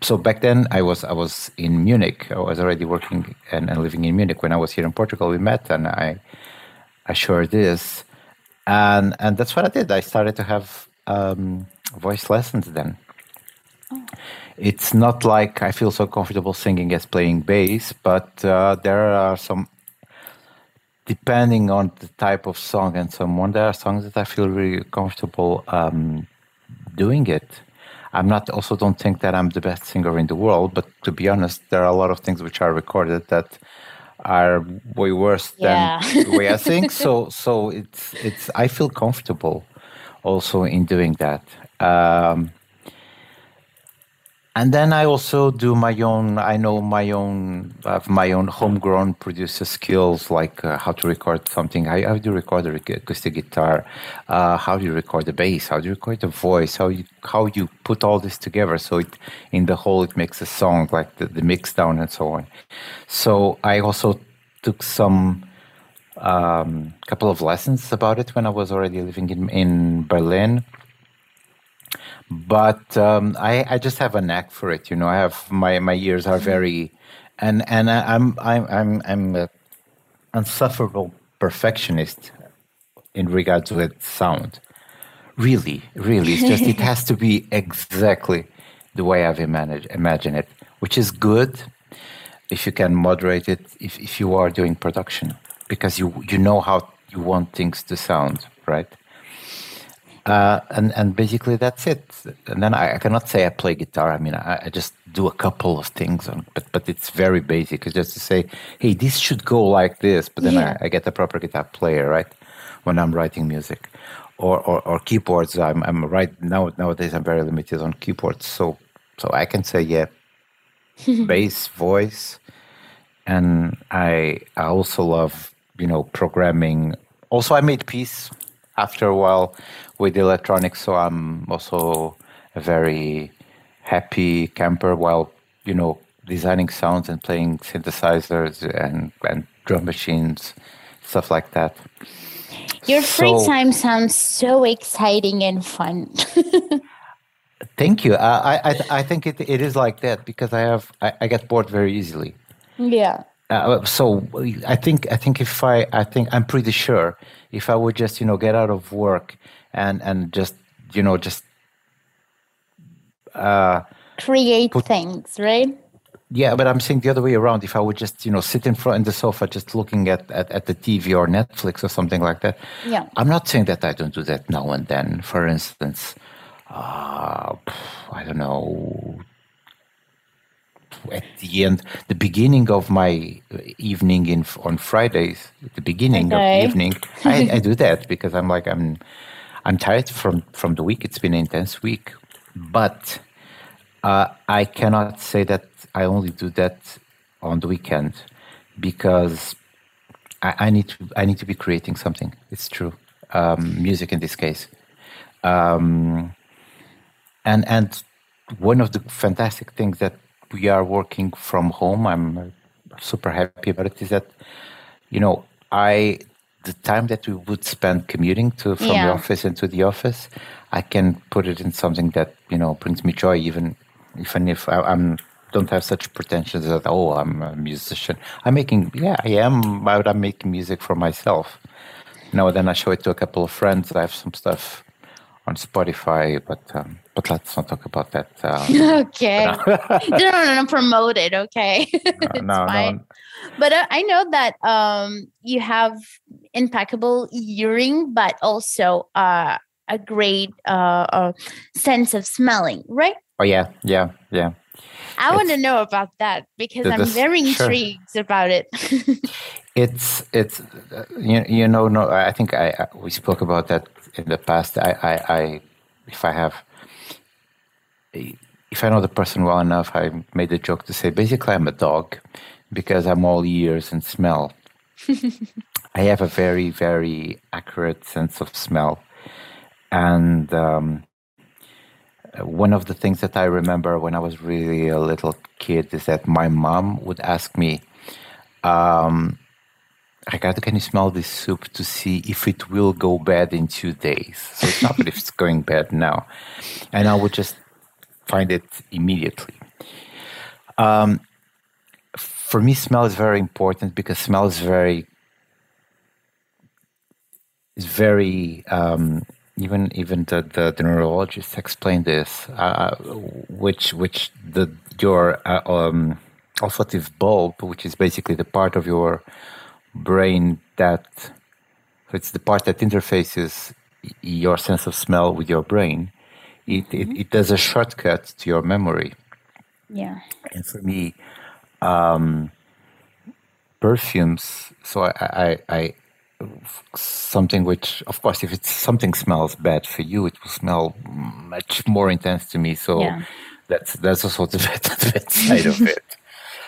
So 0.02 0.18
back 0.18 0.42
then, 0.42 0.68
I 0.72 0.82
was 0.82 1.04
I 1.04 1.14
was 1.14 1.52
in 1.58 1.84
Munich. 1.84 2.32
I 2.32 2.40
was 2.40 2.60
already 2.60 2.86
working 2.86 3.36
and, 3.52 3.70
and 3.70 3.82
living 3.84 4.06
in 4.06 4.16
Munich 4.16 4.42
when 4.44 4.52
I 4.52 4.58
was 4.58 4.72
here 4.72 4.86
in 4.86 4.94
Portugal. 4.94 5.30
We 5.30 5.38
met, 5.38 5.70
and 5.70 5.88
I 5.88 6.20
shared 7.14 7.52
this." 7.52 8.06
and 8.68 9.16
and 9.20 9.38
that's 9.38 9.56
what 9.56 9.66
I 9.66 9.70
did. 9.70 9.92
I 9.92 10.00
started 10.00 10.36
to 10.38 10.44
have 10.44 10.88
um, 11.08 11.68
voice 11.98 12.30
lessons 12.30 12.72
then. 12.72 12.98
Oh. 13.92 14.06
It's 14.58 14.94
not 14.94 15.26
like 15.26 15.62
I 15.62 15.72
feel 15.72 15.92
so 15.92 16.08
comfortable 16.08 16.54
singing 16.54 16.94
as 16.94 17.06
playing 17.06 17.42
bass, 17.42 17.94
but 17.94 18.44
uh, 18.46 18.76
there 18.84 19.12
are 19.12 19.36
some, 19.36 19.68
depending 21.06 21.70
on 21.70 21.92
the 22.00 22.08
type 22.18 22.48
of 22.48 22.58
song 22.58 22.96
and 22.96 23.12
so 23.12 23.26
on, 23.26 23.52
there 23.52 23.66
are 23.66 23.74
songs 23.74 24.06
that 24.06 24.18
I 24.18 24.24
feel 24.24 24.48
really 24.48 24.84
comfortable 24.92 25.64
um, 25.68 26.28
doing 26.96 27.28
it. 27.28 27.48
I'm 28.14 28.30
not 28.30 28.50
also 28.50 28.78
don't 28.78 28.98
think 28.98 29.20
that 29.20 29.36
I'm 29.36 29.50
the 29.50 29.60
best 29.60 29.84
singer 29.84 30.18
in 30.18 30.28
the 30.28 30.36
world, 30.36 30.74
but 30.74 30.86
to 31.04 31.12
be 31.12 31.28
honest, 31.28 31.62
there 31.70 31.82
are 31.82 31.94
a 31.96 32.00
lot 32.04 32.12
of 32.12 32.22
things 32.22 32.42
which 32.42 32.62
are 32.62 32.74
recorded 32.74 33.28
that 33.28 33.58
are 34.24 34.66
way 34.96 35.12
worse 35.12 35.52
yeah. 35.58 36.00
than 36.00 36.32
the 36.32 36.38
way 36.38 36.48
I 36.48 36.56
sing. 36.56 36.90
So 37.04 37.28
so 37.30 37.70
it's 37.70 38.14
it's 38.24 38.50
I 38.56 38.68
feel 38.70 38.90
comfortable 38.90 39.66
also 40.24 40.64
in 40.64 40.86
doing 40.86 41.14
that. 41.20 41.44
Um, 41.80 42.52
and 44.58 44.74
then 44.74 44.94
I 44.94 45.04
also 45.04 45.52
do 45.52 45.76
my 45.76 45.94
own. 46.00 46.38
I 46.38 46.56
know 46.56 46.80
my 46.82 47.12
own, 47.12 47.76
I 47.84 47.94
have 47.94 48.08
my 48.08 48.32
own 48.32 48.48
homegrown 48.48 49.16
producer 49.16 49.66
skills, 49.66 50.32
like 50.32 50.64
uh, 50.64 50.78
how 50.78 50.94
to 50.94 51.08
record 51.10 51.50
something. 51.50 51.84
How, 51.84 52.02
how 52.02 52.18
do 52.18 52.30
you 52.30 52.36
record 52.36 52.64
the 52.64 52.94
acoustic 52.96 53.34
guitar? 53.34 53.86
Uh, 54.30 54.56
how 54.56 54.78
do 54.78 54.86
you 54.86 54.94
record 54.94 55.26
the 55.26 55.34
bass? 55.34 55.68
How 55.68 55.82
do 55.82 55.86
you 55.90 55.92
record 55.92 56.22
the 56.22 56.28
voice? 56.28 56.78
How 56.78 56.88
you 56.88 57.04
how 57.24 57.48
you 57.48 57.68
put 57.84 58.06
all 58.06 58.20
this 58.20 58.38
together 58.38 58.78
so 58.78 59.00
it 59.00 59.18
in 59.52 59.66
the 59.66 59.76
whole 59.76 60.04
it 60.04 60.16
makes 60.16 60.42
a 60.42 60.46
song, 60.46 60.88
like 60.90 61.18
the, 61.18 61.26
the 61.26 61.42
mix 61.42 61.74
down 61.74 62.00
and 62.00 62.10
so 62.10 62.30
on. 62.30 62.48
So 63.08 63.60
I 63.62 63.82
also 63.82 64.22
took 64.62 64.84
some 64.84 65.44
um, 66.18 66.94
couple 67.08 67.30
of 67.30 67.42
lessons 67.42 67.92
about 67.92 68.20
it 68.20 68.34
when 68.36 68.46
I 68.46 68.52
was 68.52 68.72
already 68.72 69.02
living 69.02 69.30
in, 69.30 69.50
in 69.50 70.08
Berlin. 70.08 70.64
But 72.48 72.98
um, 72.98 73.36
I, 73.40 73.66
I 73.70 73.78
just 73.78 73.98
have 74.00 74.16
a 74.16 74.22
knack 74.22 74.52
for 74.52 74.72
it. 74.72 74.90
You 74.90 74.96
know, 74.96 75.08
I 75.08 75.16
have 75.16 75.50
my, 75.52 75.80
my 75.80 75.94
ears 75.94 76.28
are 76.28 76.38
very, 76.38 76.92
and 77.40 77.68
and 77.70 77.90
I'm 77.90 78.38
I'm 78.40 78.66
I'm 78.68 79.02
I'm 79.06 79.36
a 79.36 79.50
insufferable 80.34 81.14
perfectionist 81.40 82.32
in 83.14 83.30
regards 83.30 83.70
to 83.70 83.80
its 83.80 84.08
sound. 84.08 84.60
Really, 85.38 85.82
really, 85.96 86.34
it's 86.34 86.48
just 86.48 86.64
it 86.64 86.80
has 86.80 87.04
to 87.06 87.16
be 87.16 87.48
exactly 87.52 88.46
the 88.96 89.04
way 89.04 89.26
I've 89.26 89.40
imagined 89.40 89.88
imagine 89.92 90.36
it, 90.36 90.50
which 90.80 90.98
is 90.98 91.12
good 91.12 91.62
if 92.50 92.66
you 92.66 92.72
can 92.72 92.96
moderate 92.96 93.50
it 93.50 93.66
if, 93.80 94.00
if 94.00 94.20
you 94.20 94.36
are 94.36 94.50
doing 94.50 94.76
production 94.76 95.36
because 95.68 95.98
you 96.00 96.24
you 96.30 96.38
know 96.38 96.62
how 96.62 96.88
you 97.10 97.20
want 97.20 97.52
things 97.54 97.84
to 97.84 97.96
sound 97.98 98.48
right 98.68 98.88
uh, 100.26 100.60
and 100.72 100.92
and 100.96 101.16
basically 101.16 101.56
that's 101.56 101.86
it. 101.86 102.04
And 102.48 102.64
then 102.64 102.74
I, 102.74 102.96
I, 102.96 102.98
cannot 102.98 103.30
say 103.30 103.46
I 103.46 103.50
play 103.50 103.76
guitar. 103.76 104.12
I 104.12 104.18
mean 104.18 104.34
I, 104.34 104.60
I, 104.64 104.70
just 104.70 104.94
do 105.12 105.28
a 105.28 105.32
couple 105.32 105.78
of 105.78 105.88
things 105.88 106.28
on, 106.28 106.46
but 106.56 106.66
but 106.72 106.90
it's 106.90 107.12
very 107.12 107.42
basic. 107.42 107.86
It's 107.86 107.94
just 107.94 108.14
to 108.14 108.20
say 108.20 108.46
hey 108.80 108.96
this 108.96 109.18
should 109.18 109.46
go 109.46 109.64
like 109.64 110.00
this 110.00 110.28
but 110.28 110.44
then 110.44 110.54
yeah. 110.54 110.78
I, 110.82 110.86
I 110.86 110.90
get 110.90 111.06
a 111.06 111.12
proper 111.12 111.38
guitar 111.38 111.66
player 111.66 112.10
right 112.10 112.28
when 112.84 112.98
I'm 112.98 113.14
writing 113.14 113.48
music. 113.48 113.90
Or, 114.38 114.60
or, 114.68 114.82
or 114.82 115.00
keyboards. 115.00 115.58
I'm, 115.58 115.82
I'm 115.84 116.04
right 116.04 116.30
now 116.44 116.70
nowadays 116.78 117.14
I'm 117.14 117.24
very 117.24 117.42
limited 117.42 117.80
on 117.80 117.94
keyboards. 117.94 118.46
So 118.46 118.78
so 119.18 119.30
I 119.32 119.46
can 119.46 119.64
say 119.64 119.80
yeah 119.82 120.08
bass 121.28 121.68
voice. 121.68 122.40
And 123.28 123.78
I 123.92 124.40
I 124.58 124.66
also 124.66 125.04
love 125.04 125.54
you 125.78 125.88
know 125.88 126.04
programming. 126.04 126.96
Also, 127.30 127.56
I 127.56 127.62
made 127.62 127.86
peace 127.86 128.30
after 128.78 129.08
a 129.08 129.16
while 129.16 129.56
with 129.98 130.18
electronics, 130.18 130.82
so 130.82 130.96
I'm 130.96 131.50
also 131.50 132.16
a 132.56 132.62
very 132.62 133.32
happy 133.82 134.48
camper 134.48 134.96
while 134.96 135.32
you 135.66 135.74
know 135.74 136.00
designing 136.26 136.70
sounds 136.70 137.08
and 137.10 137.22
playing 137.22 137.60
synthesizers 137.60 138.64
and 138.64 139.12
and 139.30 139.48
drum 139.66 139.86
machines, 139.86 140.54
stuff 141.04 141.32
like 141.32 141.52
that. 141.52 141.76
Your 142.88 143.02
free 143.02 143.38
so, 143.40 143.46
time 143.46 143.72
sounds 143.72 144.16
so 144.16 144.64
exciting 144.64 145.44
and 145.44 145.66
fun. 145.66 146.14
thank 147.78 148.06
you. 148.06 148.16
I, 148.16 148.72
I 148.72 148.76
I 148.90 149.04
think 149.04 149.26
it, 149.26 149.40
it 149.40 149.62
is 149.62 149.76
like 149.76 150.02
that 150.02 150.26
because 150.26 150.54
I 150.54 150.62
have 150.62 150.92
I, 151.02 151.14
I 151.22 151.28
get 151.28 151.48
bored 151.48 151.70
very 151.70 151.94
easily. 151.94 152.36
Yeah. 152.78 153.24
Uh, 153.50 153.84
so 153.86 154.28
I 154.68 154.76
think 154.76 155.12
I 155.12 155.18
think 155.18 155.40
if 155.40 155.64
I 155.64 155.86
I 155.94 156.04
think 156.04 156.30
I'm 156.32 156.46
pretty 156.46 156.72
sure 156.72 157.18
if 157.56 157.70
I 157.70 157.76
would 157.76 157.96
just 157.96 158.20
you 158.20 158.28
know 158.28 158.38
get 158.38 158.56
out 158.56 158.70
of 158.70 158.92
work 158.92 159.38
and 159.74 160.02
and 160.04 160.34
just 160.34 160.56
you 160.94 161.02
know 161.02 161.18
just 161.18 161.44
uh, 163.34 163.82
create 164.20 164.72
put, 164.72 164.86
things, 164.86 165.40
right? 165.40 165.78
Yeah, 166.32 166.56
but 166.56 166.68
I'm 166.68 166.80
saying 166.80 167.02
the 167.02 167.10
other 167.10 167.22
way 167.22 167.36
around. 167.36 167.64
If 167.64 167.76
I 167.76 167.80
would 167.80 167.98
just 167.98 168.26
you 168.26 168.32
know 168.32 168.42
sit 168.42 168.66
in 168.66 168.76
front 168.76 169.00
of 169.00 169.06
the 169.06 169.12
sofa, 169.12 169.48
just 169.48 169.76
looking 169.76 170.10
at, 170.10 170.30
at, 170.32 170.52
at 170.52 170.66
the 170.66 170.76
TV 170.76 171.18
or 171.18 171.28
Netflix 171.28 171.84
or 171.84 171.90
something 171.90 172.22
like 172.22 172.42
that. 172.42 172.58
Yeah. 172.86 173.08
I'm 173.16 173.30
not 173.30 173.48
saying 173.48 173.66
that 173.66 173.86
I 173.86 173.94
don't 173.94 174.14
do 174.14 174.24
that 174.24 174.50
now 174.50 174.72
and 174.72 174.88
then. 174.88 175.22
For 175.22 175.48
instance, 175.48 176.16
uh, 176.70 177.56
I 178.12 178.24
don't 178.24 178.38
know 178.38 179.20
at 181.12 181.24
the 181.40 181.64
end, 181.64 181.82
the 182.08 182.16
beginning 182.16 182.70
of 182.70 182.90
my 182.90 183.42
evening 183.78 184.28
in 184.28 184.46
on 184.64 184.78
Fridays, 184.78 185.50
the 185.76 185.82
beginning 185.82 186.34
okay. 186.34 186.36
of 186.36 186.62
the 186.62 186.68
evening, 186.70 186.94
I, 187.26 187.50
I, 187.54 187.60
do 187.60 187.76
that 187.76 188.08
because 188.08 188.34
I'm 188.34 188.48
like 188.48 188.68
I'm 188.68 188.98
I'm 189.66 189.78
tired 189.78 190.10
from 190.10 190.44
from 190.54 190.76
the 190.76 190.84
week. 190.84 191.04
It's 191.06 191.20
been 191.20 191.34
an 191.34 191.40
intense 191.40 191.82
week, 191.82 192.14
but 192.56 193.20
uh, 194.04 194.28
I 194.48 194.66
cannot 194.66 195.20
say 195.20 195.44
that 195.44 195.66
I 195.94 196.04
only 196.04 196.30
do 196.30 196.50
that 196.52 196.98
on 197.42 197.60
the 197.60 197.68
weekend 197.68 198.14
because 198.80 199.56
I, 200.42 200.54
I 200.60 200.70
need 200.70 200.90
to 200.90 201.10
I 201.16 201.26
need 201.26 201.40
to 201.40 201.46
be 201.46 201.56
creating 201.56 201.96
something. 201.96 202.36
It's 202.52 202.70
true, 202.70 202.94
um, 203.32 203.82
music 203.82 204.12
in 204.12 204.20
this 204.20 204.36
case, 204.36 204.68
um, 205.44 206.36
and 207.44 207.68
and 207.68 208.04
one 208.60 208.82
of 208.82 208.92
the 208.92 209.00
fantastic 209.00 209.72
things 209.74 209.98
that 210.00 210.14
we 210.56 210.70
are 210.70 210.84
working 210.84 211.32
from 211.32 211.70
home. 211.70 212.08
I'm 212.08 212.38
uh, 212.38 212.44
super 213.00 213.32
happy 213.32 213.70
about 213.72 213.88
it. 213.88 214.02
Is 214.02 214.10
that 214.10 214.28
you 215.10 215.20
know 215.20 215.44
I 215.72 216.20
the 216.64 216.74
time 216.92 217.08
that 217.08 217.28
we 217.28 217.34
would 217.34 217.64
spend 217.64 218.08
commuting 218.08 218.52
to 218.52 218.76
from 218.76 218.88
yeah. 218.88 219.08
the 219.08 219.14
office 219.14 219.46
into 219.46 219.68
the 219.68 219.84
office, 219.84 220.30
I 220.72 220.82
can 220.82 221.22
put 221.30 221.46
it 221.48 221.62
in 221.62 221.72
something 221.72 222.10
that 222.12 222.36
you 222.50 222.58
know 222.58 222.76
brings 222.76 223.04
me 223.04 223.12
joy, 223.14 223.36
even 223.50 223.76
even 224.20 224.48
if 224.48 224.70
I, 224.70 224.82
I'm 224.82 225.18
don't 225.52 225.70
have 225.70 225.84
such 225.84 226.14
pretensions 226.14 226.66
that 226.66 226.84
oh 226.86 227.14
I'm 227.14 227.42
a 227.42 227.56
musician. 227.56 228.18
I'm 228.46 228.54
making 228.54 228.92
yeah 228.94 229.18
I 229.24 229.32
am, 229.48 229.84
but 229.84 230.08
I'm 230.08 230.22
making 230.22 230.52
music 230.52 230.82
for 230.82 230.96
myself. 230.96 231.60
Now 232.34 232.52
then 232.52 232.68
I 232.68 232.74
show 232.74 232.92
it 232.92 233.04
to 233.04 233.10
a 233.12 233.16
couple 233.16 233.44
of 233.44 233.52
friends. 233.52 233.92
I 233.92 234.02
have 234.02 234.14
some 234.14 234.34
stuff 234.34 234.85
on 235.48 235.56
Spotify, 235.56 236.42
but 236.46 236.60
um, 236.74 237.00
but 237.14 237.30
let's 237.30 237.56
not 237.56 237.68
talk 237.68 237.86
about 237.86 238.12
that. 238.12 238.30
Um, 238.44 238.82
okay, 239.08 239.46
don't 239.46 240.34
want 240.34 240.60
to 240.60 240.66
promote 240.68 241.18
it. 241.18 241.34
Okay, 241.34 241.88
no, 242.42 242.66
no, 242.66 242.92
no, 242.92 243.00
But 243.60 243.74
uh, 243.74 243.86
I 243.90 244.02
know 244.04 244.26
that 244.32 244.56
um, 244.64 245.28
you 245.42 245.60
have 245.60 245.98
impeccable 246.54 247.30
hearing, 247.32 248.14
but 248.14 248.36
also 248.42 249.08
uh, 249.16 249.58
a 249.88 249.98
great 250.00 250.52
uh, 250.68 251.06
uh, 251.14 251.34
sense 251.76 252.14
of 252.14 252.26
smelling, 252.26 252.84
right? 252.88 253.16
Oh 253.40 253.44
yeah, 253.44 253.68
yeah, 253.84 254.12
yeah. 254.32 254.52
I 255.18 255.34
want 255.36 255.50
to 255.50 255.58
know 255.58 255.82
about 255.82 256.10
that 256.20 256.48
because 256.58 256.88
I'm 256.88 257.06
very 257.06 257.40
intrigued 257.40 258.12
sure. 258.12 258.22
about 258.22 258.50
it. 258.50 258.68
it's 259.76 260.24
it's 260.34 260.62
uh, 260.92 261.06
you, 261.20 261.44
you 261.48 261.68
know 261.68 261.88
no 261.88 262.10
I 262.10 262.32
think 262.32 262.54
I, 262.54 262.70
I 262.80 262.88
we 262.96 263.10
spoke 263.10 263.42
about 263.42 263.68
that 263.68 263.88
in 264.20 264.30
the 264.30 264.38
past. 264.38 264.78
I, 264.78 264.92
I, 265.02 265.34
I 265.34 265.62
if 266.08 266.24
I 266.26 266.32
have 266.32 266.56
if 268.72 268.84
I 268.84 268.90
know 268.90 269.02
the 269.02 269.08
person 269.08 269.44
well 269.44 269.60
enough, 269.60 269.92
I 269.96 270.12
made 270.34 270.52
a 270.52 270.58
joke 270.58 270.84
to 270.86 270.94
say 270.94 271.10
basically 271.10 271.54
I'm 271.54 271.68
a 271.68 271.72
dog 271.72 272.18
because 272.72 273.06
I'm 273.06 273.26
all 273.26 273.46
ears 273.46 273.92
and 273.92 274.04
smell. 274.04 274.54
I 275.96 276.02
have 276.02 276.22
a 276.22 276.28
very, 276.28 276.70
very 276.70 277.40
accurate 277.54 278.06
sense 278.06 278.42
of 278.42 278.56
smell. 278.56 279.00
And 279.92 280.54
um, 280.54 281.04
one 282.42 282.74
of 282.74 282.86
the 282.86 282.94
things 282.94 283.22
that 283.22 283.38
I 283.38 283.46
remember 283.46 283.98
when 284.00 284.16
I 284.16 284.20
was 284.20 284.42
really 284.42 284.90
a 284.90 285.00
little 285.00 285.36
kid 285.60 285.94
is 285.94 286.06
that 286.06 286.28
my 286.28 286.50
mom 286.50 287.04
would 287.06 287.20
ask 287.22 287.58
me, 287.58 287.82
um, 288.64 289.40
Ricardo, 290.32 290.60
can 290.60 290.76
you 290.76 290.82
smell 290.82 291.12
this 291.12 291.28
soup 291.28 291.66
to 291.74 291.84
see 291.84 292.24
if 292.28 292.48
it 292.48 292.70
will 292.70 292.94
go 292.94 293.20
bad 293.20 293.54
in 293.54 293.68
two 293.68 293.94
days? 293.94 294.38
So 294.56 294.68
it's 294.68 294.82
not 294.82 294.98
that 294.98 295.08
if 295.08 295.18
it's 295.18 295.32
going 295.32 295.62
bad 295.62 295.92
now. 295.92 296.26
And 296.92 297.08
I 297.08 297.16
would 297.16 297.34
just 297.34 297.56
find 298.26 298.52
it 298.52 298.64
immediately. 298.92 299.56
Um, 300.78 301.22
for 302.18 302.62
me, 302.62 302.74
smell 302.74 303.06
is 303.06 303.16
very 303.16 303.40
important 303.40 303.96
because 303.96 304.18
smell 304.18 304.46
is 304.46 304.60
very 304.60 305.06
is 307.76 307.86
very 307.86 308.66
um, 308.68 309.26
even 309.58 309.92
even 309.96 310.24
the, 310.26 310.42
the, 310.42 310.74
the, 310.76 310.84
neurologists 310.84 311.58
explain 311.58 312.04
this, 312.04 312.50
uh, 312.50 312.96
which 313.50 313.94
which 313.94 314.32
the 314.44 314.72
your 315.00 315.40
uh, 315.48 315.62
um, 315.66 316.20
bulb, 317.20 317.62
which 317.62 317.86
is 317.86 317.96
basically 317.96 318.36
the 318.36 318.46
part 318.46 318.76
of 318.76 318.86
your 318.86 319.24
brain 319.96 320.60
that 320.78 321.32
it's 322.14 322.32
the 322.32 322.40
part 322.40 322.66
that 322.66 322.78
interfaces 322.80 323.74
your 324.22 324.58
sense 324.58 324.88
of 324.88 324.96
smell 324.96 325.34
with 325.34 325.50
your 325.50 325.64
brain 325.64 326.12
it, 326.68 326.90
mm-hmm. 326.90 327.12
it, 327.12 327.20
it, 327.20 327.30
does 327.30 327.52
a 327.52 327.58
shortcut 327.58 328.34
to 328.38 328.50
your 328.50 328.62
memory. 328.62 329.14
Yeah. 329.90 330.20
And 330.52 330.66
for 330.66 330.82
me, 330.82 331.14
um, 331.82 332.52
perfumes, 333.80 334.74
so 334.84 335.04
I, 335.04 335.12
I, 335.20 335.58
I, 335.70 335.96
something 336.96 337.64
which, 337.64 338.04
of 338.08 338.22
course, 338.22 338.44
if 338.44 338.52
it's 338.52 338.70
something 338.70 339.14
smells 339.14 339.56
bad 339.56 339.86
for 339.86 340.02
you, 340.02 340.26
it 340.26 340.36
will 340.44 340.52
smell 340.52 340.96
much 341.08 341.88
more 341.88 342.10
intense 342.10 342.48
to 342.50 342.58
me. 342.58 342.76
So 342.76 343.02
yeah. 343.02 343.24
that's, 343.68 343.94
that's 343.94 344.24
also 344.24 344.46
the 344.48 344.58
bad, 344.58 344.82
the 344.82 345.12
bad 345.12 345.32
side 345.32 345.66
of 345.66 345.82
it. 345.82 346.04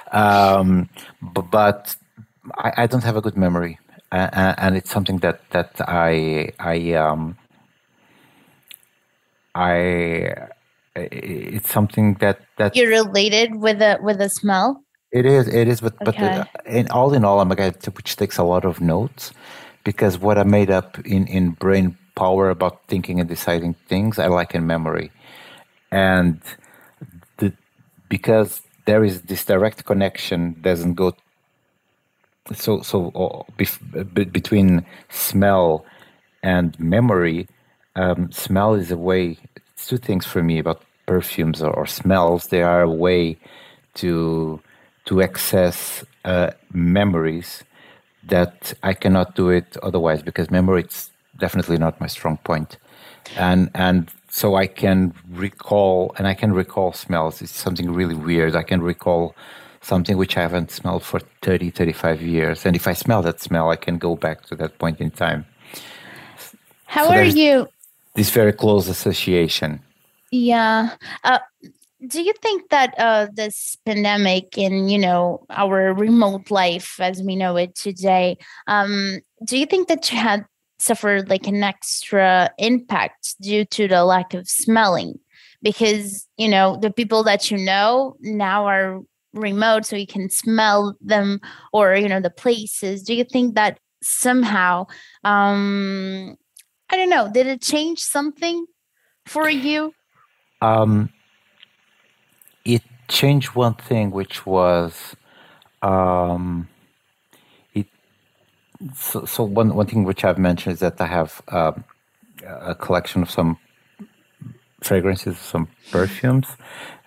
Um, 0.09 0.87
but, 1.21 1.51
but 1.51 1.95
I, 2.55 2.83
I, 2.83 2.87
don't 2.87 3.03
have 3.03 3.15
a 3.15 3.21
good 3.21 3.37
memory. 3.37 3.79
Uh, 4.11 4.53
and 4.57 4.77
it's 4.77 4.89
something 4.89 5.17
that, 5.19 5.41
that 5.51 5.81
I, 5.87 6.51
I, 6.59 6.93
um, 6.93 7.37
I 9.53 10.49
it's 10.97 11.69
something 11.69 12.15
that 12.15 12.39
that 12.57 12.75
you're 12.75 12.89
related 12.89 13.55
with 13.55 13.81
a 13.81 13.97
with 14.01 14.21
a 14.21 14.29
smell. 14.29 14.83
It 15.11 15.25
is, 15.25 15.47
it 15.47 15.67
is, 15.67 15.81
but 15.81 15.95
okay. 16.07 16.43
but 16.53 16.65
in 16.65 16.89
all 16.89 17.13
in 17.13 17.23
all, 17.23 17.39
I'm 17.39 17.51
a 17.51 17.55
guy 17.55 17.71
which 17.71 18.15
takes 18.15 18.37
a 18.37 18.43
lot 18.43 18.65
of 18.65 18.81
notes 18.81 19.31
because 19.83 20.17
what 20.17 20.37
I 20.37 20.43
made 20.43 20.69
up 20.69 20.99
in 20.99 21.27
in 21.27 21.51
brain 21.51 21.97
power 22.15 22.49
about 22.49 22.87
thinking 22.87 23.19
and 23.19 23.29
deciding 23.29 23.75
things, 23.87 24.19
I 24.19 24.27
like 24.27 24.53
in 24.53 24.67
memory, 24.67 25.11
and 25.91 26.41
the 27.37 27.53
because 28.09 28.61
there 28.85 29.03
is 29.03 29.23
this 29.23 29.45
direct 29.45 29.85
connection 29.85 30.55
doesn't 30.61 30.95
go 30.95 31.15
so 32.55 32.81
so 32.81 33.07
uh, 33.09 33.51
bef, 33.57 34.31
between 34.31 34.85
smell 35.09 35.85
and 36.43 36.79
memory 36.79 37.47
um, 37.97 38.31
smell 38.31 38.75
is 38.75 38.91
a 38.91 38.97
way. 38.97 39.37
two 39.75 39.97
things 39.97 40.25
for 40.25 40.41
me 40.41 40.59
about 40.59 40.81
perfumes 41.05 41.61
or, 41.61 41.71
or, 41.71 41.85
smells. 41.85 42.47
They 42.47 42.63
are 42.63 42.81
a 42.81 42.89
way 42.89 43.37
to 43.95 44.59
to 45.05 45.21
access 45.21 46.03
uh, 46.25 46.51
memories 46.73 47.63
that 48.23 48.73
I 48.83 48.93
cannot 48.93 49.35
do 49.35 49.49
it 49.49 49.77
otherwise 49.83 50.21
because 50.21 50.51
memory 50.51 50.83
is 50.83 51.11
definitely 51.39 51.77
not 51.77 51.99
my 52.01 52.07
strong 52.07 52.37
point. 52.37 52.77
And 53.35 53.69
and 53.73 54.09
so 54.29 54.55
I 54.55 54.67
can 54.67 55.13
recall 55.29 56.13
and 56.17 56.27
I 56.27 56.33
can 56.33 56.53
recall 56.53 56.93
smells. 56.93 57.41
It's 57.41 57.55
something 57.55 57.91
really 57.91 58.15
weird. 58.15 58.55
I 58.55 58.63
can 58.63 58.81
recall 58.81 59.35
something 59.87 60.17
which 60.17 60.37
I 60.37 60.41
haven't 60.41 60.69
smelled 60.69 61.03
for 61.03 61.19
30, 61.41 61.69
35 61.71 62.21
years. 62.21 62.65
And 62.65 62.75
if 62.75 62.87
I 62.87 62.93
smell 62.93 63.21
that 63.23 63.41
smell, 63.41 63.71
I 63.71 63.77
can 63.77 63.97
go 63.97 64.15
back 64.15 64.45
to 64.47 64.55
that 64.57 64.77
point 64.79 64.99
in 64.99 65.11
time. 65.11 65.45
How 66.85 67.07
so 67.07 67.15
are 67.15 67.23
you? 67.23 67.67
This 68.15 68.29
very 68.29 68.53
close 68.53 68.87
association. 68.87 69.79
Yeah. 70.31 70.95
Uh, 71.23 71.39
do 72.05 72.21
you 72.21 72.33
think 72.41 72.69
that 72.69 72.93
uh, 72.99 73.27
this 73.33 73.77
pandemic 73.85 74.57
and 74.57 74.91
you 74.91 74.99
know 74.99 75.45
our 75.49 75.93
remote 75.93 76.51
life 76.51 76.99
as 76.99 77.23
we 77.23 77.35
know 77.35 77.55
it 77.57 77.73
today 77.73 78.37
um, 78.67 79.19
do 79.45 79.57
you 79.57 79.65
think 79.65 79.87
that 79.87 80.11
you 80.11 80.17
had 80.17 80.45
suffered 80.77 81.27
like 81.27 81.47
an 81.47 81.63
extra 81.63 82.51
impact 82.59 83.35
due 83.41 83.65
to 83.65 83.87
the 83.87 84.05
lack 84.05 84.35
of 84.35 84.47
smelling 84.47 85.17
because 85.63 86.27
you 86.37 86.47
know 86.47 86.77
the 86.77 86.91
people 86.91 87.23
that 87.23 87.49
you 87.49 87.57
know 87.57 88.15
now 88.21 88.67
are 88.67 89.01
remote 89.37 89.85
so 89.85 89.95
you 89.95 90.07
can 90.07 90.29
smell 90.29 90.95
them 91.01 91.39
or 91.73 91.95
you 91.95 92.09
know 92.09 92.19
the 92.19 92.29
places. 92.29 93.03
Do 93.03 93.13
you 93.13 93.23
think 93.23 93.55
that 93.55 93.79
somehow 94.03 94.85
um 95.23 96.37
i 96.91 96.95
don't 96.95 97.09
know 97.09 97.27
did 97.31 97.47
it 97.47 97.61
change 97.61 97.99
something 97.99 98.65
for 99.25 99.49
you? 99.49 99.93
Um 100.61 101.09
it 102.63 102.83
changed 103.07 103.55
one 103.55 103.75
thing 103.75 104.11
which 104.11 104.45
was 104.45 105.15
um 105.81 106.67
it 107.73 107.87
so, 108.95 109.25
so 109.25 109.43
one 109.43 109.73
one 109.75 109.87
thing 109.87 110.03
which 110.03 110.23
i've 110.23 110.37
mentioned 110.37 110.73
is 110.73 110.79
that 110.79 110.99
i 111.01 111.05
have 111.05 111.41
um, 111.49 111.83
a 112.45 112.75
collection 112.75 113.21
of 113.21 113.31
some 113.31 113.57
fragrances 114.81 115.37
some 115.37 115.67
perfumes. 115.91 116.47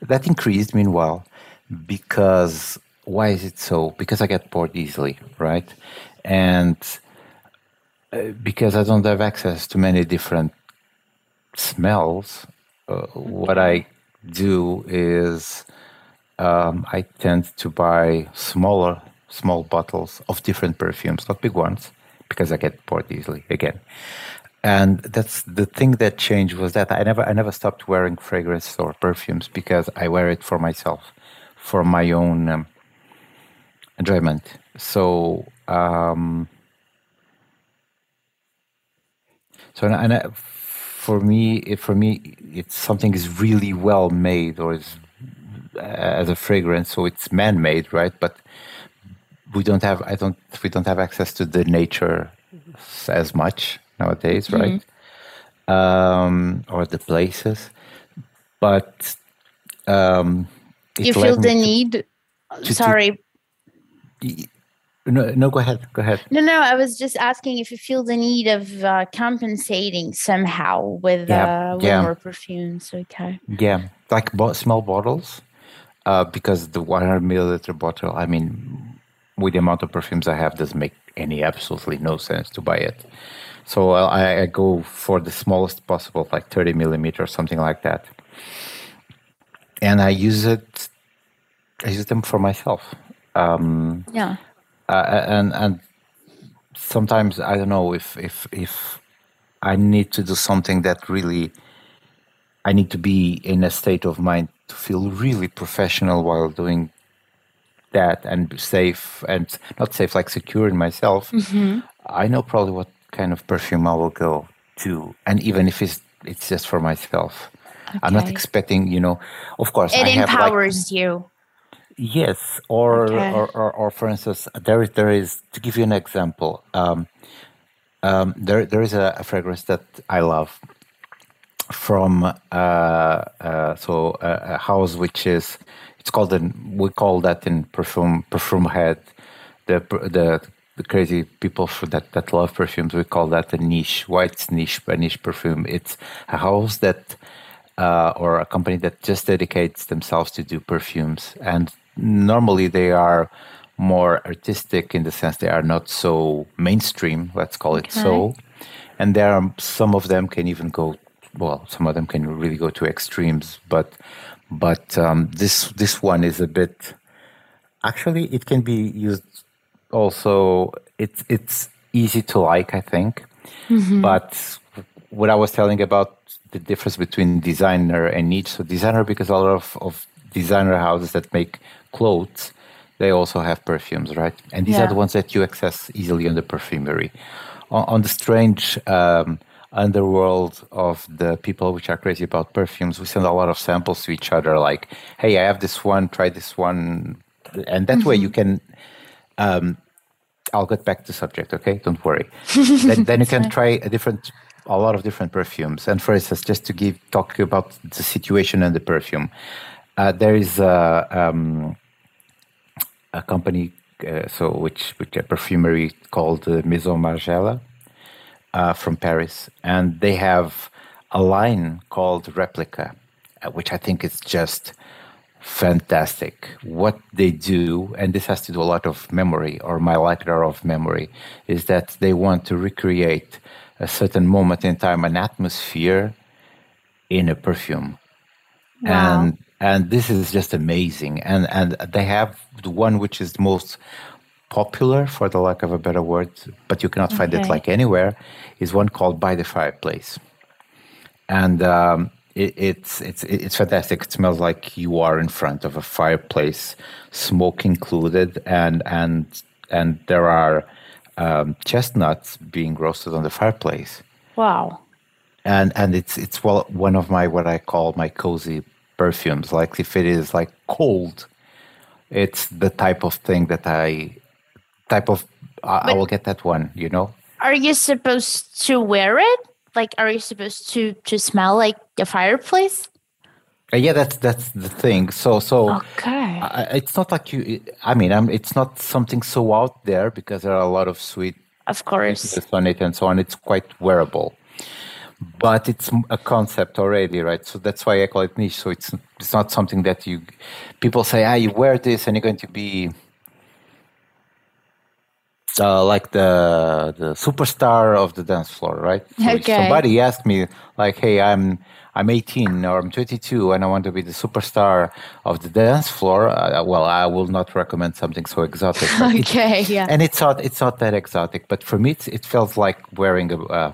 That 0.02 0.26
increased 0.26 0.74
meanwhile 0.74 1.24
because 1.86 2.78
why 3.04 3.28
is 3.28 3.44
it 3.44 3.58
so? 3.58 3.90
Because 3.98 4.20
I 4.20 4.26
get 4.26 4.50
bored 4.50 4.74
easily, 4.74 5.18
right? 5.38 5.68
And 6.24 6.76
uh, 8.12 8.32
because 8.42 8.76
I 8.76 8.84
don't 8.84 9.04
have 9.04 9.20
access 9.20 9.66
to 9.68 9.78
many 9.78 10.04
different 10.04 10.52
smells, 11.56 12.46
uh, 12.88 13.06
what 13.14 13.58
I 13.58 13.86
do 14.30 14.84
is 14.88 15.64
um, 16.38 16.86
I 16.92 17.02
tend 17.02 17.56
to 17.58 17.70
buy 17.70 18.28
smaller, 18.34 19.00
small 19.28 19.64
bottles 19.64 20.22
of 20.28 20.42
different 20.42 20.78
perfumes, 20.78 21.28
not 21.28 21.40
big 21.40 21.54
ones, 21.54 21.92
because 22.28 22.52
I 22.52 22.56
get 22.56 22.84
bored 22.86 23.10
easily 23.10 23.44
again. 23.48 23.80
And 24.62 24.98
that's 25.00 25.42
the 25.42 25.64
thing 25.64 25.92
that 25.92 26.18
changed 26.18 26.54
was 26.54 26.74
that 26.74 26.92
I 26.92 27.02
never, 27.02 27.22
I 27.22 27.32
never 27.32 27.50
stopped 27.50 27.88
wearing 27.88 28.16
fragrance 28.16 28.76
or 28.78 28.92
perfumes 28.92 29.48
because 29.48 29.88
I 29.96 30.08
wear 30.08 30.28
it 30.30 30.44
for 30.44 30.58
myself 30.58 31.12
for 31.60 31.84
my 31.84 32.10
own 32.10 32.48
um, 32.48 32.66
enjoyment. 33.98 34.42
So, 34.76 35.46
um, 35.68 36.48
so 39.74 39.86
and, 39.86 40.12
and 40.12 40.36
for 40.36 41.20
me, 41.20 41.76
for 41.76 41.94
me, 41.94 42.36
it's 42.52 42.76
something 42.76 43.14
is 43.14 43.40
really 43.40 43.72
well 43.72 44.10
made 44.10 44.58
or 44.58 44.74
is 44.74 44.96
as 45.78 46.28
a 46.28 46.36
fragrance, 46.36 46.90
so 46.90 47.06
it's 47.06 47.32
man-made, 47.32 47.92
right? 47.92 48.12
But 48.18 48.36
we 49.54 49.62
don't 49.62 49.82
have, 49.82 50.02
I 50.02 50.14
don't, 50.14 50.36
we 50.62 50.68
don't 50.68 50.86
have 50.86 50.98
access 50.98 51.32
to 51.34 51.44
the 51.44 51.64
nature 51.64 52.30
as 53.08 53.34
much 53.34 53.78
nowadays, 53.98 54.48
mm-hmm. 54.48 54.60
right? 54.60 54.84
Um, 55.68 56.64
or 56.68 56.84
the 56.86 56.98
places, 56.98 57.70
but 58.58 59.16
um, 59.86 60.48
you 61.06 61.14
feel 61.14 61.36
the 61.36 61.54
need? 61.54 62.04
to, 62.62 62.74
sorry. 62.74 63.22
To, 64.20 64.46
no 65.06 65.30
no 65.30 65.50
go 65.50 65.60
ahead 65.60 65.86
go 65.92 66.02
ahead. 66.02 66.20
No 66.30 66.40
no 66.40 66.60
i 66.60 66.74
was 66.74 66.98
just 66.98 67.16
asking 67.16 67.58
if 67.58 67.70
you 67.70 67.78
feel 67.78 68.04
the 68.04 68.16
need 68.16 68.46
of 68.48 68.84
uh, 68.84 69.06
compensating 69.14 70.12
somehow 70.12 70.98
with 71.02 71.28
yeah, 71.28 71.46
uh, 71.46 71.76
with 71.76 71.84
yeah. 71.84 72.02
more 72.02 72.14
perfumes 72.14 72.90
okay. 72.92 73.40
Yeah 73.58 73.88
like 74.10 74.30
bo- 74.32 74.52
small 74.52 74.82
bottles 74.82 75.40
uh, 76.04 76.24
because 76.24 76.68
the 76.68 76.82
100 76.82 77.22
milliliter 77.22 77.76
bottle 77.76 78.12
i 78.14 78.26
mean 78.26 79.00
with 79.38 79.54
the 79.54 79.58
amount 79.58 79.82
of 79.82 79.90
perfumes 79.90 80.28
i 80.28 80.34
have 80.34 80.54
doesn't 80.56 80.78
make 80.78 80.92
any 81.16 81.42
absolutely 81.42 81.98
no 81.98 82.16
sense 82.16 82.50
to 82.50 82.60
buy 82.60 82.76
it. 82.76 83.04
So 83.64 83.92
I, 83.92 84.42
I 84.42 84.46
go 84.46 84.82
for 84.82 85.20
the 85.20 85.30
smallest 85.30 85.86
possible 85.86 86.28
like 86.32 86.48
30 86.48 86.72
millimeter 86.72 87.22
or 87.22 87.26
something 87.26 87.58
like 87.58 87.82
that. 87.82 88.06
And 89.82 90.00
I 90.00 90.10
use 90.10 90.44
it. 90.44 90.88
I 91.84 91.90
use 91.90 92.06
them 92.06 92.22
for 92.22 92.38
myself. 92.38 92.94
Um, 93.34 94.04
yeah. 94.12 94.36
Uh, 94.88 95.24
and 95.28 95.52
and 95.54 95.80
sometimes 96.74 97.38
I 97.38 97.56
don't 97.56 97.68
know 97.68 97.94
if 97.94 98.16
if 98.16 98.46
if 98.52 99.00
I 99.62 99.76
need 99.76 100.12
to 100.12 100.22
do 100.22 100.34
something 100.34 100.82
that 100.82 101.08
really 101.08 101.52
I 102.64 102.72
need 102.72 102.90
to 102.90 102.98
be 102.98 103.40
in 103.44 103.64
a 103.64 103.70
state 103.70 104.04
of 104.04 104.18
mind 104.18 104.48
to 104.68 104.74
feel 104.74 105.10
really 105.10 105.48
professional 105.48 106.24
while 106.24 106.48
doing 106.48 106.90
that 107.92 108.24
and 108.24 108.58
safe 108.60 109.24
and 109.28 109.46
not 109.78 109.94
safe 109.94 110.14
like 110.14 110.30
secure 110.30 110.68
in 110.68 110.76
myself. 110.76 111.30
Mm-hmm. 111.30 111.80
I 112.06 112.28
know 112.28 112.42
probably 112.42 112.72
what 112.72 112.88
kind 113.12 113.32
of 113.32 113.46
perfume 113.46 113.86
I 113.86 113.94
will 113.94 114.10
go 114.10 114.48
to, 114.76 115.14
and 115.26 115.42
even 115.42 115.68
if 115.68 115.82
it's 115.82 116.00
it's 116.24 116.48
just 116.48 116.68
for 116.68 116.80
myself. 116.80 117.50
Okay. 117.88 117.98
I'm 118.04 118.14
not 118.14 118.28
expecting, 118.28 118.86
you 118.86 119.00
know, 119.00 119.18
of 119.58 119.72
course. 119.72 119.92
It 119.94 120.06
I 120.06 120.10
empowers 120.10 120.92
like, 120.92 121.00
you. 121.00 121.29
Yes, 122.02 122.62
or, 122.70 123.04
okay. 123.04 123.32
or, 123.32 123.50
or, 123.50 123.72
or, 123.72 123.90
for 123.90 124.08
instance, 124.08 124.48
there 124.54 124.82
is, 124.82 124.90
there 124.90 125.10
is 125.10 125.42
to 125.52 125.60
give 125.60 125.76
you 125.76 125.84
an 125.84 125.92
example. 125.92 126.64
Um, 126.72 127.08
um, 128.02 128.34
there 128.38 128.64
there 128.64 128.80
is 128.80 128.94
a, 128.94 129.14
a, 129.18 129.22
fragrance 129.22 129.64
that 129.64 129.84
I 130.08 130.20
love 130.20 130.58
from 131.70 132.24
uh, 132.24 132.54
uh, 132.54 133.74
so 133.74 134.16
a, 134.22 134.54
a, 134.54 134.56
house 134.56 134.96
which 134.96 135.26
is 135.26 135.58
it's 135.98 136.10
called 136.10 136.32
an 136.32 136.54
we 136.78 136.88
call 136.88 137.20
that 137.20 137.46
in 137.46 137.64
perfume 137.64 138.24
perfume 138.30 138.64
head 138.64 138.98
the 139.66 139.80
the 139.90 140.40
the 140.76 140.84
crazy 140.84 141.24
people 141.24 141.68
that 141.88 142.10
that 142.12 142.32
love 142.32 142.54
perfumes 142.54 142.94
we 142.94 143.04
call 143.04 143.26
that 143.26 143.52
a 143.52 143.58
niche 143.58 144.08
white 144.08 144.50
niche 144.50 144.80
a 144.86 144.96
niche 144.96 145.22
perfume 145.22 145.66
it's 145.68 145.98
a 146.28 146.38
house 146.38 146.78
that 146.78 147.16
uh, 147.80 148.12
or 148.16 148.38
a 148.40 148.46
company 148.46 148.76
that 148.76 149.00
just 149.02 149.26
dedicates 149.26 149.86
themselves 149.86 150.30
to 150.32 150.42
do 150.42 150.60
perfumes. 150.60 151.34
And 151.40 151.72
normally 151.96 152.68
they 152.68 152.92
are 152.92 153.30
more 153.76 154.24
artistic 154.26 154.94
in 154.94 155.04
the 155.04 155.10
sense 155.10 155.38
they 155.38 155.48
are 155.48 155.62
not 155.62 155.88
so 155.88 156.46
mainstream, 156.58 157.32
let's 157.34 157.56
call 157.56 157.76
it 157.76 157.86
okay. 157.86 158.02
so. 158.02 158.34
And 158.98 159.14
there 159.14 159.32
are 159.32 159.54
some 159.58 159.94
of 159.94 160.08
them 160.08 160.28
can 160.28 160.46
even 160.46 160.68
go 160.68 160.96
well, 161.38 161.64
some 161.68 161.86
of 161.86 161.94
them 161.94 162.06
can 162.06 162.26
really 162.38 162.56
go 162.56 162.70
to 162.70 162.84
extremes, 162.84 163.60
but 163.68 163.92
but 164.50 164.98
um, 164.98 165.30
this 165.32 165.68
this 165.72 166.02
one 166.02 166.24
is 166.24 166.40
a 166.40 166.46
bit 166.46 166.94
actually 167.82 168.26
it 168.26 168.44
can 168.44 168.60
be 168.60 168.74
used 168.74 169.22
also 169.90 170.70
it's 170.98 171.24
it's 171.30 171.70
easy 171.94 172.20
to 172.20 172.38
like 172.38 172.74
i 172.74 172.80
think 172.80 173.24
mm-hmm. 173.70 174.02
but 174.02 174.58
what 175.08 175.30
i 175.30 175.34
was 175.34 175.50
telling 175.50 175.80
about 175.80 176.20
the 176.52 176.58
difference 176.58 176.96
between 176.96 177.40
designer 177.40 178.06
and 178.06 178.28
niche. 178.28 178.48
So 178.48 178.64
designer 178.64 179.04
because 179.04 179.28
a 179.28 179.34
lot 179.34 179.54
of, 179.54 179.78
of 179.80 180.06
designer 180.32 180.76
houses 180.76 181.12
that 181.12 181.32
make 181.32 181.58
clothes, 181.92 182.52
they 182.98 183.10
also 183.10 183.40
have 183.40 183.64
perfumes, 183.64 184.14
right? 184.16 184.34
And 184.52 184.66
these 184.66 184.76
yeah. 184.76 184.84
are 184.84 184.88
the 184.88 184.94
ones 184.94 185.12
that 185.12 185.34
you 185.34 185.42
access 185.42 185.90
easily 185.94 186.28
on 186.28 186.34
the 186.34 186.42
perfumery. 186.42 187.10
On, 187.70 187.84
on 187.88 188.02
the 188.02 188.08
strange 188.08 188.78
um, 188.86 189.38
underworld 189.72 190.66
of 190.72 191.06
the 191.08 191.36
people 191.36 191.72
which 191.72 191.88
are 191.88 191.96
crazy 191.96 192.24
about 192.24 192.52
perfumes, 192.52 192.98
we 193.00 193.06
send 193.06 193.24
a 193.24 193.32
lot 193.32 193.48
of 193.48 193.58
samples 193.58 194.02
to 194.04 194.10
each 194.12 194.32
other, 194.32 194.58
like, 194.58 194.88
"Hey, 195.18 195.38
I 195.38 195.44
have 195.44 195.60
this 195.60 195.84
one. 195.84 196.08
Try 196.08 196.28
this 196.28 196.58
one," 196.58 197.16
and 197.66 197.86
that 197.86 197.98
mm-hmm. 197.98 198.08
way 198.08 198.16
you 198.16 198.30
can. 198.30 198.60
Um, 199.38 199.78
I'll 200.52 200.66
get 200.66 200.84
back 200.84 201.04
to 201.04 201.12
subject, 201.12 201.54
okay? 201.54 201.80
Don't 201.84 202.04
worry. 202.04 202.28
then, 202.56 203.04
then 203.04 203.20
you 203.20 203.26
can 203.26 203.48
try 203.48 203.78
a 203.82 203.88
different 203.88 204.32
a 204.66 204.78
lot 204.78 204.94
of 204.94 205.02
different 205.02 205.32
perfumes. 205.32 205.88
And 205.88 206.00
for 206.00 206.14
instance, 206.14 206.42
just 206.42 206.64
to 206.66 206.72
give 206.72 206.98
talk 207.10 207.38
about 207.38 207.76
the 207.82 208.02
situation 208.02 208.62
and 208.62 208.74
the 208.74 208.80
perfume, 208.80 209.30
uh, 209.96 210.12
there 210.12 210.34
is 210.34 210.58
a, 210.58 211.06
um, 211.10 211.76
a 213.12 213.22
company, 213.22 213.72
uh, 214.06 214.28
so 214.28 214.50
which 214.50 214.94
which 214.98 215.16
a 215.16 215.22
perfumery 215.22 215.92
called 216.10 216.48
uh, 216.48 216.62
Maison 216.64 217.00
Margiela 217.00 217.60
uh, 218.54 218.72
from 218.72 218.96
Paris, 218.96 219.50
and 219.62 220.00
they 220.00 220.16
have 220.16 220.70
a 221.10 221.22
line 221.22 221.80
called 221.90 222.36
Replica, 222.36 222.94
uh, 223.42 223.50
which 223.50 223.72
I 223.72 223.76
think 223.76 224.04
is 224.04 224.20
just 224.20 224.72
fantastic. 225.40 226.48
What 226.62 226.98
they 227.12 227.30
do, 227.30 227.94
and 227.98 228.12
this 228.12 228.26
has 228.26 228.42
to 228.42 228.52
do 228.52 228.60
a 228.60 228.70
lot 228.74 228.86
of 228.86 229.10
memory, 229.12 229.60
or 229.60 229.80
my 229.80 229.96
lack 229.96 230.28
of 230.28 230.64
memory, 230.64 231.10
is 231.46 231.64
that 231.64 231.96
they 232.00 232.12
want 232.12 232.44
to 232.46 232.56
recreate 232.56 233.40
a 233.78 233.88
certain 233.88 234.26
moment 234.26 234.64
in 234.64 234.76
time, 234.76 235.04
an 235.04 235.16
atmosphere 235.16 236.14
in 237.08 237.28
a 237.28 237.34
perfume. 237.34 237.98
Wow. 238.82 239.22
And 239.22 239.38
and 239.60 239.90
this 239.90 240.08
is 240.10 240.32
just 240.32 240.54
amazing. 240.54 241.20
And 241.22 241.48
and 241.50 241.72
they 241.92 242.04
have 242.04 242.40
the 242.62 242.70
one 242.70 242.98
which 242.98 243.20
is 243.20 243.34
the 243.34 243.42
most 243.42 243.76
popular, 244.48 245.06
for 245.06 245.28
the 245.28 245.38
lack 245.38 245.62
of 245.62 245.72
a 245.72 245.78
better 245.78 246.02
word, 246.02 246.30
but 246.68 246.82
you 246.82 246.88
cannot 246.88 247.12
find 247.12 247.32
it 247.32 247.48
like 247.48 247.68
anywhere, 247.68 248.16
is 248.58 248.74
one 248.74 248.88
called 248.88 249.20
By 249.20 249.34
the 249.36 249.44
Fireplace. 249.44 250.18
And 251.28 251.62
um, 251.62 252.10
it, 252.34 252.54
it's 252.56 253.00
it's 253.00 253.22
it's 253.24 253.56
fantastic. 253.56 254.02
It 254.02 254.12
smells 254.12 254.40
like 254.40 254.76
you 254.76 254.98
are 255.00 255.18
in 255.18 255.28
front 255.28 255.64
of 255.64 255.76
a 255.76 255.82
fireplace, 255.82 256.74
smoke 257.10 257.64
included, 257.64 258.42
and 258.46 258.82
and 258.86 259.42
and 259.70 260.00
there 260.08 260.28
are 260.28 260.66
um, 261.16 261.56
chestnuts 261.64 262.36
being 262.38 262.74
roasted 262.74 263.14
on 263.14 263.22
the 263.22 263.30
fireplace. 263.30 264.02
Wow! 264.36 264.80
And 265.44 265.72
and 265.76 265.94
it's 265.94 266.18
it's 266.18 266.42
well 266.42 266.66
one 266.70 266.96
of 266.96 267.10
my 267.10 267.28
what 267.28 267.46
I 267.46 267.58
call 267.58 267.94
my 267.96 268.08
cozy 268.08 268.64
perfumes. 269.02 269.46
Like 269.60 269.72
if 269.84 269.90
it 270.00 270.06
is 270.06 270.26
like 270.38 270.50
cold, 270.76 271.26
it's 272.10 272.42
the 272.62 272.70
type 272.84 273.02
of 273.08 273.14
thing 273.28 273.42
that 273.52 273.64
I 273.66 274.16
type 274.88 275.08
of 275.08 275.18
I, 275.62 275.76
I 275.88 275.92
will 275.96 276.10
get 276.14 276.22
that 276.24 276.44
one. 276.44 276.64
You 276.74 276.90
know. 276.94 277.06
Are 277.40 277.56
you 277.66 277.74
supposed 277.74 278.42
to 278.66 278.74
wear 278.92 279.18
it? 279.18 279.40
like 279.74 279.94
are 279.98 280.10
you 280.10 280.18
supposed 280.18 280.70
to 280.70 280.92
to 281.04 281.18
smell 281.18 281.56
like 281.56 281.76
the 281.96 282.06
fireplace 282.06 282.88
uh, 283.72 283.76
yeah 283.76 283.92
that's 283.92 284.16
that's 284.16 284.50
the 284.50 284.68
thing 284.68 285.10
so 285.10 285.40
so 285.40 285.76
okay 285.76 286.40
uh, 286.40 286.66
it's 286.72 286.96
not 286.96 287.10
like 287.12 287.32
you 287.32 287.60
i 287.84 287.94
mean 287.94 288.12
I'm, 288.12 288.28
it's 288.28 288.54
not 288.54 288.78
something 288.78 289.22
so 289.22 289.54
out 289.54 289.84
there 289.84 290.10
because 290.10 290.42
there 290.42 290.52
are 290.52 290.62
a 290.62 290.68
lot 290.68 290.88
of 290.88 291.00
sweet 291.00 291.36
of 291.66 291.84
course 291.84 292.38
on 292.52 292.66
it 292.66 292.80
and 292.80 292.94
so 292.96 293.06
on 293.06 293.18
it's 293.18 293.34
quite 293.34 293.80
wearable 293.80 294.34
but 295.38 295.68
it's 295.68 295.90
a 296.08 296.18
concept 296.18 296.78
already 296.78 297.20
right 297.20 297.46
so 297.46 297.58
that's 297.58 297.84
why 297.84 298.02
i 298.02 298.06
call 298.06 298.22
it 298.22 298.36
niche 298.38 298.56
so 298.56 298.70
it's 298.70 298.92
it's 299.18 299.32
not 299.32 299.50
something 299.50 299.82
that 299.82 300.06
you 300.06 300.22
people 300.80 301.04
say 301.04 301.24
ah 301.24 301.34
you 301.34 301.50
wear 301.50 301.78
this 301.78 302.06
and 302.06 302.16
you're 302.16 302.22
going 302.22 302.36
to 302.36 302.48
be 302.48 302.90
uh, 305.58 305.84
like 305.84 306.12
the 306.12 306.94
the 306.98 307.12
superstar 307.14 307.96
of 307.96 308.14
the 308.14 308.22
dance 308.22 308.50
floor, 308.50 308.76
right? 308.76 309.04
So 309.18 309.30
okay. 309.30 309.56
somebody 309.56 310.00
asked 310.00 310.24
me 310.24 310.46
like, 310.78 310.96
"Hey, 310.96 311.20
I'm 311.20 311.58
I'm 311.94 312.08
18 312.08 312.64
or 312.64 312.78
I'm 312.78 312.90
22 312.90 313.52
and 313.52 313.64
I 313.64 313.66
want 313.66 313.84
to 313.84 313.92
be 313.92 314.02
the 314.02 314.12
superstar 314.12 314.90
of 315.24 315.40
the 315.40 315.48
dance 315.48 315.88
floor." 315.88 316.28
Uh, 316.28 316.62
well, 316.62 316.84
I 316.84 317.06
will 317.06 317.26
not 317.26 317.54
recommend 317.54 317.96
something 317.96 318.26
so 318.26 318.42
exotic. 318.42 318.88
okay, 319.20 319.62
yeah. 319.62 319.86
And 319.88 320.02
it's 320.02 320.20
not 320.20 320.44
it's 320.44 320.60
not 320.60 320.78
that 320.78 320.94
exotic, 320.94 321.48
but 321.48 321.64
for 321.64 321.78
me, 321.78 321.96
it 322.06 322.24
feels 322.24 322.56
like 322.56 322.78
wearing 322.96 323.32
a. 323.32 323.38
Uh, 323.44 323.56
uh, 323.60 323.72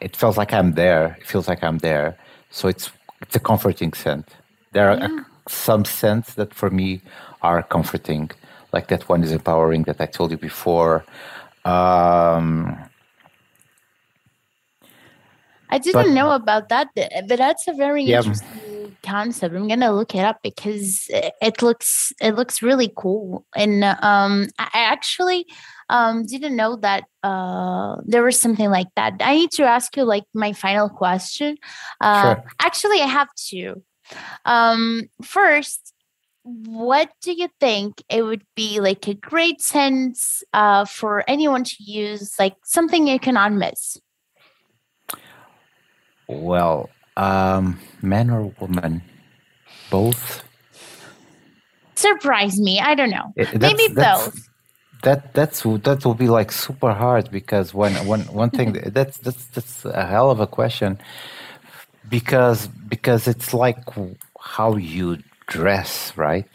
it 0.00 0.16
feels 0.16 0.36
like 0.36 0.52
I'm 0.52 0.72
there. 0.72 1.16
It 1.20 1.26
feels 1.26 1.48
like 1.48 1.62
I'm 1.62 1.78
there. 1.78 2.16
So 2.50 2.68
it's 2.68 2.90
it's 3.20 3.36
a 3.36 3.40
comforting 3.40 3.92
scent. 3.92 4.28
There 4.72 4.90
are 4.90 4.98
yeah. 4.98 5.20
some 5.48 5.84
scents 5.84 6.34
that 6.34 6.52
for 6.54 6.70
me 6.70 7.00
are 7.42 7.62
comforting 7.62 8.30
like 8.72 8.88
that 8.88 9.08
one 9.08 9.22
is 9.22 9.32
empowering 9.32 9.84
that 9.84 10.00
I 10.00 10.06
told 10.06 10.30
you 10.32 10.36
before. 10.36 11.04
Um, 11.64 12.76
I 15.70 15.78
didn't 15.78 16.08
but, 16.08 16.10
know 16.10 16.32
about 16.32 16.68
that, 16.68 16.88
but 16.94 17.38
that's 17.38 17.66
a 17.68 17.72
very 17.72 18.04
yeah. 18.04 18.18
interesting 18.18 18.96
concept. 19.02 19.54
I'm 19.54 19.68
gonna 19.68 19.92
look 19.92 20.14
it 20.14 20.24
up 20.24 20.38
because 20.42 21.06
it 21.10 21.62
looks 21.62 22.12
it 22.20 22.34
looks 22.34 22.62
really 22.62 22.92
cool, 22.96 23.44
and 23.54 23.84
um, 23.84 24.48
I 24.58 24.70
actually 24.74 25.46
um, 25.88 26.26
didn't 26.26 26.56
know 26.56 26.76
that 26.76 27.04
uh, 27.22 27.96
there 28.04 28.22
was 28.22 28.38
something 28.38 28.70
like 28.70 28.88
that. 28.96 29.14
I 29.20 29.34
need 29.34 29.50
to 29.52 29.64
ask 29.64 29.96
you 29.96 30.04
like 30.04 30.24
my 30.34 30.52
final 30.52 30.88
question. 30.88 31.56
Uh, 32.00 32.34
sure. 32.34 32.44
Actually, 32.60 33.00
I 33.00 33.06
have 33.06 33.28
two. 33.36 33.82
Um, 34.44 35.08
first, 35.22 35.94
what 36.44 37.10
do 37.22 37.32
you 37.32 37.48
think 37.58 38.02
it 38.08 38.22
would 38.22 38.44
be 38.54 38.80
like 38.80 39.08
a 39.08 39.14
great 39.14 39.62
sense 39.62 40.42
uh, 40.52 40.84
for 40.84 41.24
anyone 41.26 41.64
to 41.64 41.76
use, 41.78 42.34
like 42.38 42.56
something 42.64 43.06
you 43.06 43.18
cannot 43.18 43.52
miss? 43.52 43.96
Well, 46.28 46.90
um, 47.16 47.80
man 48.02 48.30
or 48.30 48.52
woman, 48.60 49.02
both. 49.90 50.42
Surprise 51.94 52.58
me. 52.58 52.80
I 52.80 52.94
don't 52.94 53.10
know. 53.10 53.32
It, 53.36 53.60
Maybe 53.60 53.88
that's, 53.88 54.26
both. 54.26 54.48
That 55.04 55.34
that's 55.34 55.62
that 55.62 56.04
will 56.04 56.14
be 56.14 56.28
like 56.28 56.50
super 56.50 56.92
hard 56.92 57.30
because 57.30 57.74
one 57.74 57.94
one 58.06 58.22
one 58.42 58.50
thing 58.50 58.72
that's 58.98 59.18
that's 59.18 59.44
that's 59.54 59.84
a 59.84 60.06
hell 60.06 60.30
of 60.30 60.40
a 60.40 60.46
question 60.46 60.98
because 62.08 62.66
because 62.88 63.28
it's 63.28 63.54
like 63.54 63.78
how 64.40 64.76
you 64.76 65.18
dress, 65.46 66.12
right? 66.16 66.48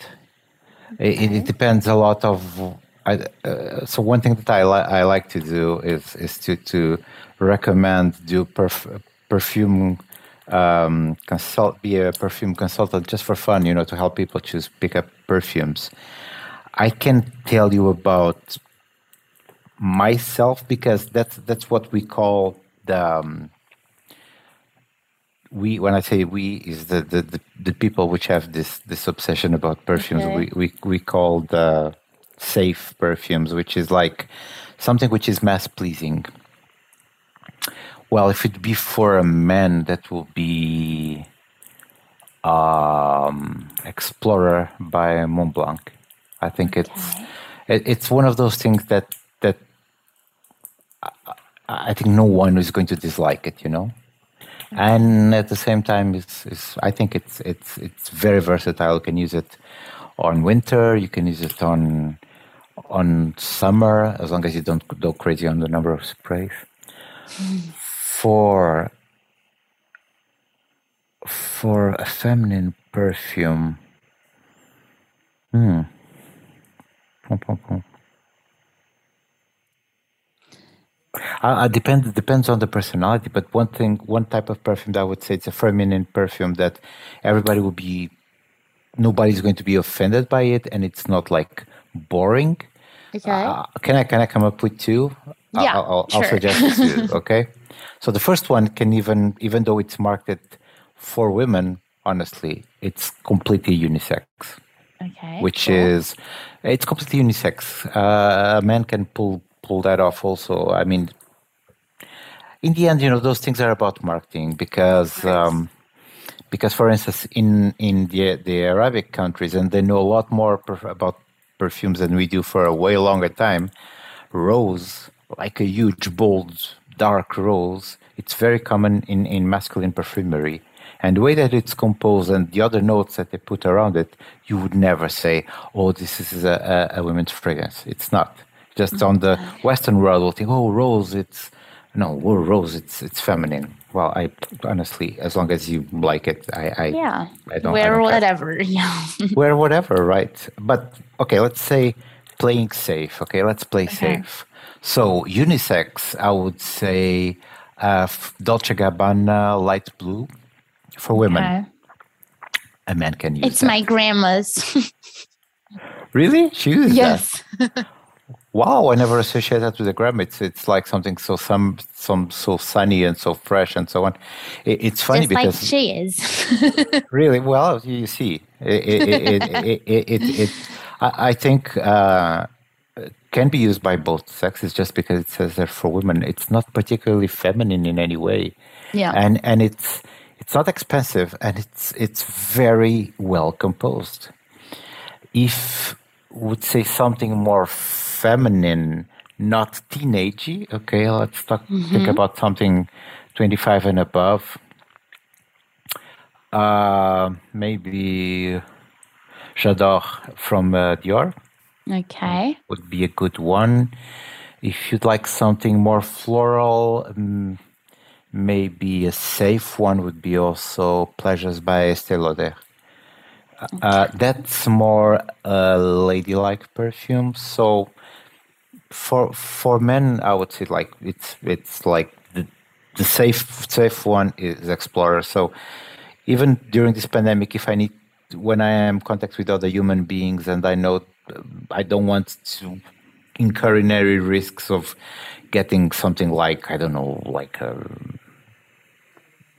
Okay. 0.93 1.13
It, 1.13 1.31
it, 1.31 1.45
depends 1.45 1.87
a 1.87 1.95
lot 1.95 2.25
of. 2.25 2.41
I, 3.05 3.19
uh, 3.43 3.85
so 3.85 4.01
one 4.01 4.21
thing 4.21 4.35
that 4.35 4.49
I, 4.49 4.63
li- 4.63 4.89
I 4.99 5.03
like 5.03 5.29
to 5.29 5.39
do 5.39 5.79
is 5.79 6.15
is 6.15 6.37
to 6.39 6.55
to 6.55 6.97
recommend 7.39 8.25
do 8.25 8.45
perf- 8.45 9.01
perfume 9.29 9.99
um, 10.49 11.15
consult 11.27 11.81
be 11.81 11.97
a 11.97 12.11
perfume 12.11 12.55
consultant 12.55 13.07
just 13.07 13.23
for 13.23 13.35
fun, 13.35 13.65
you 13.65 13.73
know, 13.73 13.83
to 13.85 13.95
help 13.95 14.15
people 14.15 14.39
choose 14.39 14.69
pick 14.79 14.95
up 14.95 15.07
perfumes. 15.27 15.91
I 16.73 16.89
can 16.89 17.31
tell 17.45 17.73
you 17.73 17.89
about 17.89 18.57
myself 19.79 20.67
because 20.67 21.07
that's 21.07 21.37
that's 21.37 21.69
what 21.69 21.91
we 21.91 22.01
call 22.01 22.59
the 22.85 23.19
um, 23.19 23.49
we 25.51 25.79
when 25.79 25.93
I 25.93 26.01
say 26.01 26.23
we 26.25 26.57
is 26.57 26.85
the, 26.87 27.01
the, 27.01 27.21
the, 27.21 27.41
the, 27.59 27.73
people 27.73 28.09
which 28.09 28.27
have 28.27 28.53
this 28.53 28.79
this 28.79 29.07
obsession 29.07 29.53
about 29.53 29.85
perfumes. 29.85 30.23
Okay. 30.23 30.35
We, 30.35 30.51
we 30.55 30.73
we 30.83 30.99
call 30.99 31.41
the 31.41 31.95
safe 32.37 32.93
perfumes, 32.99 33.53
which 33.53 33.75
is 33.75 33.89
like 33.89 34.27
something 34.77 35.09
which 35.09 35.27
is 35.27 35.41
mass 35.41 35.67
pleasing. 35.67 36.25
Well, 38.09 38.29
if 38.29 38.45
it 38.45 38.61
be 38.61 38.73
for 38.73 39.17
a 39.17 39.23
man, 39.23 39.83
that 39.83 40.09
will 40.09 40.27
be 40.33 41.25
um, 42.43 43.69
Explorer 43.85 44.71
by 44.79 45.25
Montblanc. 45.25 45.79
I 46.41 46.49
think 46.49 46.77
okay. 46.77 46.81
it's 46.81 47.15
it, 47.67 47.83
it's 47.85 48.11
one 48.11 48.25
of 48.25 48.37
those 48.37 48.55
things 48.55 48.85
that 48.85 49.15
that 49.41 49.57
I, 51.03 51.11
I 51.67 51.93
think 51.93 52.11
no 52.11 52.25
one 52.25 52.57
is 52.57 52.71
going 52.71 52.87
to 52.87 52.95
dislike 52.95 53.45
it. 53.47 53.63
You 53.63 53.69
know 53.69 53.91
and 54.71 55.33
at 55.33 55.49
the 55.49 55.55
same 55.55 55.81
time, 55.81 56.13
it's, 56.13 56.45
it's 56.45 56.77
I 56.83 56.91
think 56.91 57.15
it's 57.15 57.39
it's 57.41 57.77
it's 57.77 58.09
very 58.09 58.39
versatile. 58.39 58.95
You 58.95 58.99
can 58.99 59.17
use 59.17 59.33
it 59.33 59.57
on 60.19 60.43
winter. 60.43 60.95
You 60.95 61.07
can 61.07 61.25
use 61.25 61.41
it 61.41 61.63
on 61.63 62.19
on 62.89 63.33
summer 63.37 64.15
as 64.19 64.31
long 64.31 64.45
as 64.45 64.55
you 64.55 64.61
don't 64.61 64.87
go 64.99 65.11
crazy 65.11 65.47
on 65.47 65.59
the 65.59 65.67
number 65.67 65.91
of 65.91 66.05
sprays. 66.05 66.51
For 68.03 68.91
for 71.25 71.89
a 71.93 72.05
feminine 72.05 72.75
perfume, 72.91 73.79
hmm. 75.51 75.81
Uh, 81.41 81.65
it 81.65 81.71
depends 81.71 82.11
depends 82.11 82.49
on 82.49 82.59
the 82.59 82.67
personality, 82.67 83.29
but 83.31 83.51
one 83.53 83.67
thing, 83.67 83.97
one 84.05 84.25
type 84.25 84.49
of 84.49 84.61
perfume 84.63 84.91
that 84.93 84.99
I 84.99 85.03
would 85.03 85.23
say 85.23 85.35
it's 85.35 85.47
a 85.47 85.51
feminine 85.51 86.05
perfume 86.05 86.55
that 86.55 86.79
everybody 87.23 87.61
will 87.61 87.71
be, 87.71 88.09
nobody's 88.97 89.39
going 89.39 89.55
to 89.55 89.63
be 89.63 89.75
offended 89.75 90.27
by 90.27 90.41
it, 90.41 90.67
and 90.71 90.83
it's 90.83 91.07
not 91.07 91.31
like 91.31 91.65
boring. 91.95 92.57
Okay. 93.15 93.31
Uh, 93.31 93.63
can 93.81 93.95
I 93.95 94.03
can 94.03 94.19
I 94.19 94.25
come 94.25 94.43
up 94.43 94.61
with 94.61 94.77
two? 94.77 95.15
Yeah, 95.53 95.79
I'll, 95.79 95.85
I'll, 95.85 96.07
sure. 96.09 96.23
I'll 96.23 96.29
suggest 96.29 96.77
two. 96.77 97.07
Okay. 97.15 97.47
So 98.01 98.11
the 98.11 98.19
first 98.19 98.49
one 98.49 98.67
can 98.67 98.91
even 98.93 99.35
even 99.39 99.63
though 99.63 99.79
it's 99.79 99.97
marketed 99.97 100.57
for 100.95 101.31
women, 101.31 101.79
honestly, 102.05 102.65
it's 102.81 103.11
completely 103.23 103.77
unisex. 103.77 104.25
Okay. 105.01 105.39
Which 105.39 105.67
cool. 105.67 105.75
is, 105.75 106.15
it's 106.63 106.85
completely 106.85 107.21
unisex. 107.21 107.85
Uh, 107.95 108.57
a 108.57 108.61
man 108.61 108.83
can 108.83 109.05
pull 109.05 109.41
pull 109.63 109.81
that 109.83 109.99
off 109.99 110.25
also. 110.25 110.69
I 110.71 110.83
mean, 110.83 111.09
in 112.61 112.73
the 112.73 112.87
end, 112.89 113.01
you 113.01 113.09
know, 113.09 113.19
those 113.19 113.39
things 113.39 113.61
are 113.61 113.71
about 113.71 114.03
marketing 114.03 114.53
because, 114.53 115.23
um, 115.25 115.69
because 116.51 116.73
for 116.73 116.89
instance, 116.89 117.25
in, 117.31 117.73
in 117.79 118.07
the, 118.07 118.35
the 118.35 118.63
Arabic 118.63 119.11
countries, 119.11 119.55
and 119.55 119.71
they 119.71 119.81
know 119.81 119.99
a 119.99 120.09
lot 120.15 120.31
more 120.31 120.57
perf- 120.57 120.89
about 120.89 121.17
perfumes 121.57 121.99
than 121.99 122.15
we 122.15 122.27
do 122.27 122.43
for 122.43 122.65
a 122.65 122.73
way 122.73 122.97
longer 122.97 123.29
time, 123.29 123.71
rose, 124.31 125.09
like 125.37 125.59
a 125.59 125.65
huge, 125.65 126.15
bold, 126.15 126.75
dark 126.97 127.37
rose, 127.37 127.97
it's 128.17 128.33
very 128.33 128.59
common 128.59 129.03
in, 129.07 129.25
in 129.25 129.49
masculine 129.49 129.91
perfumery. 129.93 130.61
and 131.01 131.15
the 131.17 131.21
way 131.21 131.35
that 131.35 131.53
it's 131.53 131.73
composed 131.73 132.29
and 132.29 132.51
the 132.51 132.61
other 132.61 132.81
notes 132.81 133.15
that 133.17 133.31
they 133.31 133.37
put 133.37 133.65
around 133.65 133.95
it, 133.95 134.15
you 134.47 134.57
would 134.61 134.75
never 134.75 135.07
say, 135.09 135.45
"Oh, 135.75 135.91
this 135.93 136.19
is 136.19 136.43
a, 136.43 136.89
a, 136.95 136.99
a 136.99 137.03
women's 137.03 137.31
fragrance." 137.31 137.77
It's 137.93 138.11
not. 138.11 138.29
Just 138.75 139.01
on 139.03 139.19
the 139.19 139.33
Mm-hmm. 139.37 139.67
Western 139.69 139.97
world, 140.03 140.21
we'll 140.23 140.33
think, 140.39 140.49
"Oh, 140.49 140.71
rose, 140.71 141.13
it's 141.23 141.51
no, 141.95 142.13
well, 142.13 142.37
rose, 142.37 142.75
it's 142.75 143.01
it's 143.01 143.19
feminine." 143.21 143.73
Well, 143.93 144.13
I 144.15 144.29
honestly, 144.63 145.17
as 145.19 145.35
long 145.35 145.51
as 145.51 145.67
you 145.69 145.85
like 145.91 146.27
it, 146.27 146.45
I, 146.53 146.69
I 146.77 146.85
Yeah. 146.87 147.27
I 147.51 147.57
don't, 147.59 147.71
I 147.71 147.73
Wear 147.73 147.83
don't 147.89 147.93
care. 147.93 148.01
whatever. 148.01 148.61
Yeah. 148.79 149.01
wear 149.35 149.55
whatever, 149.55 149.95
right? 150.05 150.49
But 150.59 150.93
okay, 151.19 151.39
let's 151.39 151.61
say 151.61 151.95
playing 152.37 152.69
safe. 152.71 153.19
Okay, 153.23 153.41
let's 153.43 153.63
play 153.63 153.87
safe. 153.87 154.45
So 154.81 155.23
unisex, 155.25 156.15
I 156.19 156.29
would 156.31 156.61
say 156.61 157.37
uh, 157.79 158.07
Dolce 158.43 158.75
Gabbana 158.75 159.59
light 159.59 159.89
blue 159.97 160.27
for 160.97 161.15
women. 161.15 161.43
Okay. 161.43 161.65
A 162.87 162.95
man 162.95 163.13
can 163.15 163.35
use 163.35 163.45
It's 163.47 163.59
that. 163.61 163.67
my 163.67 163.81
grandma's. 163.81 164.51
really. 166.13 166.49
She 166.53 166.71
uses 166.71 166.95
that. 166.95 166.95
yes. 166.95 167.43
Wow, 168.51 168.91
I 168.91 168.95
never 168.95 169.19
associate 169.19 169.59
that 169.59 169.77
with 169.77 169.85
the 169.85 169.93
gram. 169.93 170.19
It's 170.19 170.41
it's 170.41 170.67
like 170.67 170.87
something 170.87 171.17
so 171.17 171.35
some 171.35 171.77
some 171.93 172.31
so 172.31 172.57
sunny 172.57 173.03
and 173.03 173.15
so 173.15 173.35
fresh 173.35 173.75
and 173.75 173.87
so 173.87 174.05
on. 174.05 174.15
It, 174.65 174.83
it's 174.83 175.03
funny 175.03 175.27
Just 175.27 175.33
like 175.33 175.45
because 175.45 175.67
she 175.67 175.91
is. 175.91 177.03
Really? 177.11 177.39
Well, 177.39 177.79
you 177.83 178.07
see, 178.07 178.41
it, 178.59 178.83
it, 178.87 179.09
it, 179.09 179.43
it, 179.43 179.83
it, 179.85 180.09
it, 180.09 180.39
it, 180.39 180.69
I 180.99 181.29
I 181.29 181.33
think 181.33 181.77
uh, 181.77 182.47
can 183.31 183.49
be 183.49 183.59
used 183.59 183.83
by 183.83 183.95
both 183.95 184.27
sexes 184.29 184.73
just 184.73 184.95
because 184.95 185.19
it 185.19 185.29
says 185.29 185.55
that 185.55 185.69
for 185.69 185.91
women. 185.91 186.23
It's 186.23 186.49
not 186.49 186.73
particularly 186.73 187.27
feminine 187.27 187.85
in 187.85 187.99
any 187.99 188.17
way, 188.17 188.55
yeah. 188.93 189.11
and 189.15 189.39
and 189.43 189.61
it's 189.61 190.01
it's 190.39 190.55
not 190.55 190.67
expensive, 190.67 191.35
and 191.39 191.59
it's 191.59 191.91
it's 191.97 192.23
very 192.23 193.13
well 193.19 193.51
composed. 193.51 194.29
If 195.35 195.95
would 196.31 196.63
say 196.63 196.83
something 196.83 197.37
more 197.37 197.67
feminine, 198.21 199.07
not 199.37 199.81
teenagey. 199.89 200.67
Okay, 200.73 201.09
let's 201.09 201.43
talk, 201.43 201.63
think 201.91 202.07
about 202.07 202.37
something 202.37 202.87
twenty 203.35 203.55
five 203.55 203.85
and 203.85 203.99
above. 203.99 204.57
Uh, 206.51 207.29
maybe 207.53 208.59
J'adore 209.55 210.03
from 210.35 210.73
uh, 210.73 210.95
Dior 210.95 211.33
okay. 211.89 212.57
would 212.69 212.89
be 212.89 213.03
a 213.03 213.07
good 213.07 213.37
one. 213.37 213.91
If 214.61 214.91
you'd 214.91 215.05
like 215.05 215.27
something 215.27 215.79
more 215.79 216.01
floral, 216.01 217.05
um, 217.07 217.59
maybe 218.33 219.05
a 219.05 219.11
safe 219.11 219.79
one 219.79 220.01
would 220.03 220.21
be 220.21 220.37
also 220.37 221.05
Pleasures 221.17 221.59
by 221.59 221.91
Estée 221.93 222.17
Lauder. 222.17 222.55
Uh, 223.81 224.07
that's 224.15 224.67
more 224.67 225.21
a 225.43 225.77
ladylike 225.77 226.73
perfume. 226.73 227.33
So 227.35 227.89
for 228.89 229.33
for 229.33 229.79
men, 229.79 230.19
I 230.21 230.33
would 230.33 230.51
say 230.51 230.65
like 230.65 230.91
it's 231.01 231.35
it's 231.43 231.85
like 231.85 232.11
the, 232.33 232.47
the 232.95 233.03
safe 233.03 233.65
safe 233.69 234.05
one 234.05 234.33
is 234.37 234.69
Explorer. 234.69 235.21
So 235.21 235.51
even 236.25 236.55
during 236.69 236.93
this 236.93 237.05
pandemic, 237.05 237.55
if 237.55 237.69
I 237.69 237.75
need 237.75 237.91
when 238.35 238.61
I 238.61 238.69
am 238.69 238.95
in 238.95 239.01
contact 239.01 239.37
with 239.37 239.49
other 239.49 239.67
human 239.67 240.03
beings 240.03 240.47
and 240.47 240.65
I 240.65 240.75
know 240.75 241.01
I 241.71 241.83
don't 241.83 242.07
want 242.07 242.37
to 242.43 242.79
incur 243.39 243.77
any 243.77 244.17
risks 244.17 244.69
of 244.69 244.95
getting 245.51 245.91
something 245.91 246.31
like 246.31 246.69
I 246.69 246.77
don't 246.77 246.93
know 246.93 247.21
like 247.25 247.61
a 247.61 247.75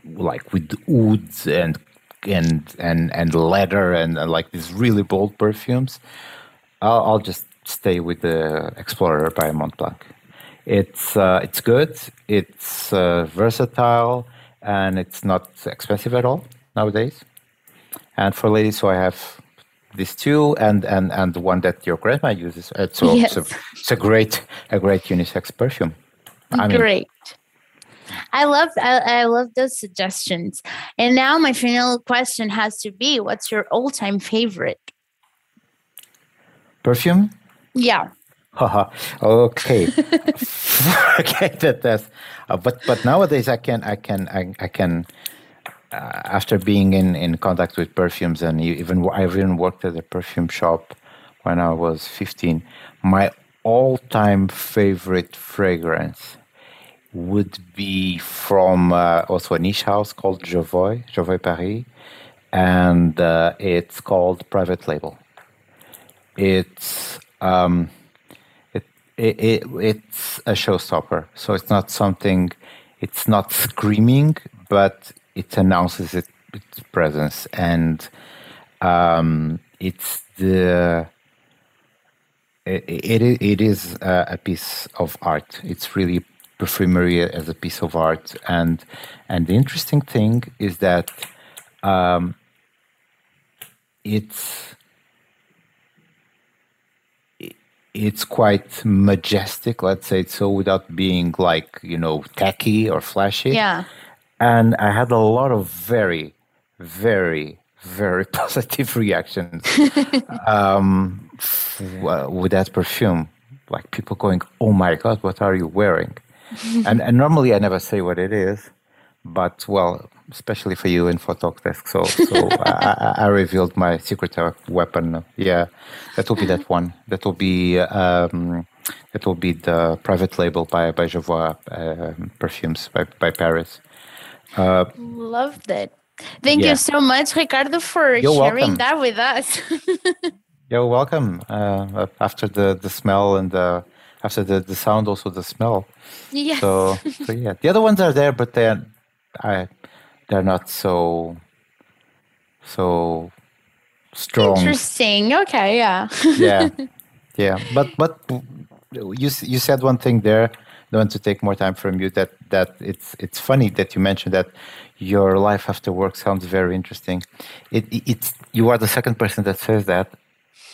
like 0.04 0.52
with 0.52 0.72
woods 0.86 1.46
and 1.46 1.78
and 2.26 2.74
and 2.78 3.14
and 3.14 3.34
leather 3.34 3.92
and, 3.94 4.18
uh, 4.18 4.26
like 4.26 4.50
these 4.50 4.72
really 4.72 5.02
bold 5.02 5.36
perfumes, 5.38 6.00
I'll, 6.82 7.02
I'll 7.04 7.18
just 7.18 7.46
stay 7.70 8.00
with 8.00 8.20
the 8.20 8.72
Explorer 8.76 9.30
by 9.30 9.50
Montblanc. 9.50 9.96
It's 10.66 11.16
uh, 11.16 11.40
it's 11.42 11.60
good. 11.60 11.98
It's 12.28 12.92
uh, 12.92 13.24
versatile 13.34 14.26
and 14.62 14.98
it's 14.98 15.24
not 15.24 15.48
expensive 15.66 16.14
at 16.14 16.24
all 16.24 16.44
nowadays. 16.76 17.24
And 18.16 18.34
for 18.34 18.50
ladies, 18.50 18.78
so 18.78 18.88
I 18.90 18.96
have 18.96 19.40
these 19.96 20.14
two 20.14 20.54
and 20.58 20.84
and 20.84 21.10
and 21.12 21.34
the 21.34 21.40
one 21.40 21.60
that 21.62 21.86
your 21.86 21.96
grandma 21.96 22.28
uses. 22.30 22.72
Uh, 22.72 22.86
so 22.92 23.14
Yes. 23.14 23.36
it's, 23.36 23.52
a, 23.52 23.56
it's 23.72 23.90
a 23.90 23.96
great 23.96 24.42
a 24.70 24.78
great 24.78 25.02
unisex 25.04 25.50
perfume. 25.56 25.94
I 26.52 26.68
mean, 26.68 26.78
Great. 26.78 27.08
I 28.32 28.44
love 28.44 28.68
I, 28.78 29.22
I 29.22 29.24
love 29.24 29.48
those 29.54 29.78
suggestions. 29.78 30.62
And 30.98 31.14
now 31.14 31.38
my 31.38 31.52
final 31.52 31.98
question 32.00 32.50
has 32.50 32.78
to 32.82 32.90
be 32.92 33.20
what's 33.20 33.50
your 33.50 33.66
all-time 33.70 34.18
favorite? 34.18 34.80
perfume. 36.82 37.30
Yeah. 37.74 38.10
Okay. 39.22 39.84
okay, 41.20 41.48
that, 41.60 41.80
that's. 41.82 42.10
Uh, 42.48 42.56
but 42.56 42.80
but 42.86 43.04
nowadays 43.04 43.48
I 43.48 43.56
can 43.56 43.82
I 43.84 43.96
can 43.96 44.28
I, 44.28 44.54
I 44.60 44.68
can. 44.68 45.06
Uh, 45.92 46.22
after 46.24 46.56
being 46.58 46.92
in, 46.92 47.16
in 47.16 47.36
contact 47.36 47.76
with 47.76 47.92
perfumes 47.96 48.42
and 48.42 48.60
even 48.60 49.08
I 49.10 49.24
even 49.24 49.56
worked 49.56 49.84
at 49.84 49.96
a 49.96 50.02
perfume 50.02 50.48
shop 50.48 50.94
when 51.42 51.58
I 51.58 51.72
was 51.72 52.06
15. 52.06 52.62
My 53.02 53.32
all 53.64 53.98
time 53.98 54.48
favorite 54.48 55.34
fragrance 55.34 56.36
would 57.12 57.58
be 57.74 58.18
from 58.18 58.92
uh, 58.92 59.22
also 59.28 59.54
a 59.54 59.58
niche 59.58 59.82
house 59.82 60.12
called 60.12 60.42
Jovoy, 60.44 61.04
Jovoy 61.12 61.42
Paris, 61.42 61.84
and 62.52 63.20
uh, 63.20 63.54
it's 63.58 64.00
called 64.00 64.48
Private 64.50 64.86
Label. 64.86 65.18
It's 66.36 67.18
um, 67.40 67.90
it, 68.74 68.84
it, 69.16 69.40
it 69.40 69.62
it's 69.80 70.38
a 70.46 70.52
showstopper, 70.52 71.26
so 71.34 71.54
it's 71.54 71.70
not 71.70 71.90
something. 71.90 72.50
It's 73.00 73.26
not 73.26 73.52
screaming, 73.52 74.36
but 74.68 75.12
it 75.34 75.56
announces 75.56 76.14
it, 76.14 76.26
its 76.52 76.80
presence, 76.92 77.46
and 77.52 78.06
um, 78.82 79.58
it's 79.78 80.22
the 80.36 81.08
it, 82.66 82.84
it, 82.88 83.42
it 83.42 83.60
is 83.60 83.96
a, 84.00 84.38
piece 84.42 84.86
of 84.98 85.16
art. 85.22 85.60
It's 85.64 85.96
really 85.96 86.24
perfumery 86.58 87.22
as 87.22 87.48
a 87.48 87.54
piece 87.54 87.82
of 87.82 87.96
art, 87.96 88.34
and 88.48 88.84
and 89.28 89.46
the 89.46 89.54
interesting 89.54 90.00
thing 90.00 90.44
is 90.58 90.78
that 90.78 91.10
um, 91.82 92.34
it's 94.04 94.74
it- 97.38 97.56
it's 97.94 98.24
quite 98.24 98.84
majestic, 98.84 99.82
let's 99.82 100.06
say 100.06 100.20
it 100.20 100.30
so, 100.30 100.48
without 100.50 100.94
being 100.94 101.34
like 101.38 101.78
you 101.82 101.98
know 101.98 102.22
tacky 102.36 102.88
or 102.90 103.00
flashy 103.00 103.50
Yeah. 103.50 103.84
and 104.38 104.74
I 104.76 104.90
had 104.92 105.10
a 105.10 105.18
lot 105.18 105.50
of 105.52 105.68
very, 105.68 106.34
very, 106.78 107.58
very 107.82 108.24
positive 108.40 108.96
reactions 108.96 109.62
um, 110.46 111.30
f- 111.38 111.80
uh, 112.04 112.26
with 112.30 112.52
that 112.52 112.72
perfume. 112.72 113.28
Like 113.68 113.90
people 113.92 114.16
going, 114.16 114.42
"Oh 114.60 114.72
my 114.72 114.94
God, 114.96 115.22
what 115.22 115.40
are 115.42 115.54
you 115.54 115.66
wearing?" 115.68 116.16
and, 116.86 117.00
and 117.00 117.16
normally 117.16 117.54
I 117.54 117.58
never 117.60 117.78
say 117.78 118.00
what 118.00 118.18
it 118.18 118.32
is, 118.32 118.70
but 119.24 119.66
well, 119.68 120.10
especially 120.30 120.74
for 120.74 120.88
you 120.88 121.08
in 121.08 121.18
Photok 121.18 121.62
Desk, 121.62 121.88
so 121.88 122.04
so 122.04 122.48
I, 122.66 123.14
I, 123.18 123.26
revealed 123.26 123.76
my 123.76 123.98
secret 123.98 124.36
weapon. 124.68 125.24
Yeah, 125.36 125.66
that 126.16 126.28
will 126.28 126.36
be 126.36 126.46
that 126.46 126.68
one. 126.70 126.92
That 127.08 127.24
will 127.24 127.34
be. 127.38 127.78
Um, 127.78 128.66
that 129.12 129.26
will 129.26 129.34
be 129.36 129.52
the 129.52 129.98
private 130.02 130.38
label 130.38 130.64
by 130.64 130.90
by 130.92 131.06
Jovoy's 131.06 131.56
um 131.70 132.30
perfumes 132.38 132.88
by, 132.92 133.04
by 133.20 133.30
Paris. 133.30 133.80
Loved 134.98 135.70
it. 135.70 135.92
Thank 136.42 136.62
Yeah. 136.62 136.70
you 136.70 136.76
so 136.76 137.00
much, 137.00 137.36
Ricardo, 137.36 137.80
for 137.80 138.14
You're 138.16 138.34
sharing 138.34 138.76
welcome. 138.76 138.76
that 138.76 138.98
with 138.98 139.18
us. 139.18 139.60
You're 140.70 140.86
welcome. 140.86 141.42
Uh, 141.48 142.06
after 142.20 142.46
the, 142.48 142.74
the 142.74 142.90
smell 142.90 143.36
and 143.36 143.50
the 143.50 143.84
after 144.22 144.44
the, 144.44 144.60
the 144.60 144.74
sound, 144.74 145.08
also 145.08 145.30
the 145.30 145.42
smell. 145.42 145.86
yes. 146.30 146.60
So 146.60 146.96
so 147.24 147.32
yeah, 147.32 147.54
the 147.60 147.68
other 147.68 147.80
ones 147.80 148.00
are 148.00 148.12
there, 148.12 148.32
but 148.32 148.52
they're 148.52 148.84
I 149.42 149.68
they're 150.30 150.42
not 150.42 150.70
so 150.70 151.36
so 152.64 153.30
strong. 154.14 154.56
Interesting. 154.56 155.34
Okay. 155.34 155.76
Yeah. 155.76 156.08
yeah, 156.38 156.68
yeah. 157.36 157.58
But 157.74 157.88
but 157.98 158.18
you 158.92 159.30
you 159.42 159.58
said 159.58 159.82
one 159.82 159.98
thing 159.98 160.20
there. 160.20 160.50
I 160.92 160.96
want 160.96 161.12
to 161.12 161.18
take 161.18 161.42
more 161.42 161.54
time 161.54 161.74
from 161.74 162.00
you. 162.00 162.10
That 162.10 162.30
that 162.50 162.76
it's 162.80 163.14
it's 163.18 163.38
funny 163.38 163.68
that 163.70 163.94
you 163.94 164.00
mentioned 164.00 164.34
that 164.34 164.48
your 164.98 165.38
life 165.38 165.68
after 165.68 165.92
work 165.92 166.16
sounds 166.16 166.44
very 166.44 166.74
interesting. 166.74 167.22
It, 167.70 167.84
it 167.92 168.02
it's 168.06 168.34
you 168.52 168.70
are 168.70 168.78
the 168.78 168.88
second 168.88 169.18
person 169.18 169.44
that 169.44 169.58
says 169.58 169.84
that 169.86 170.12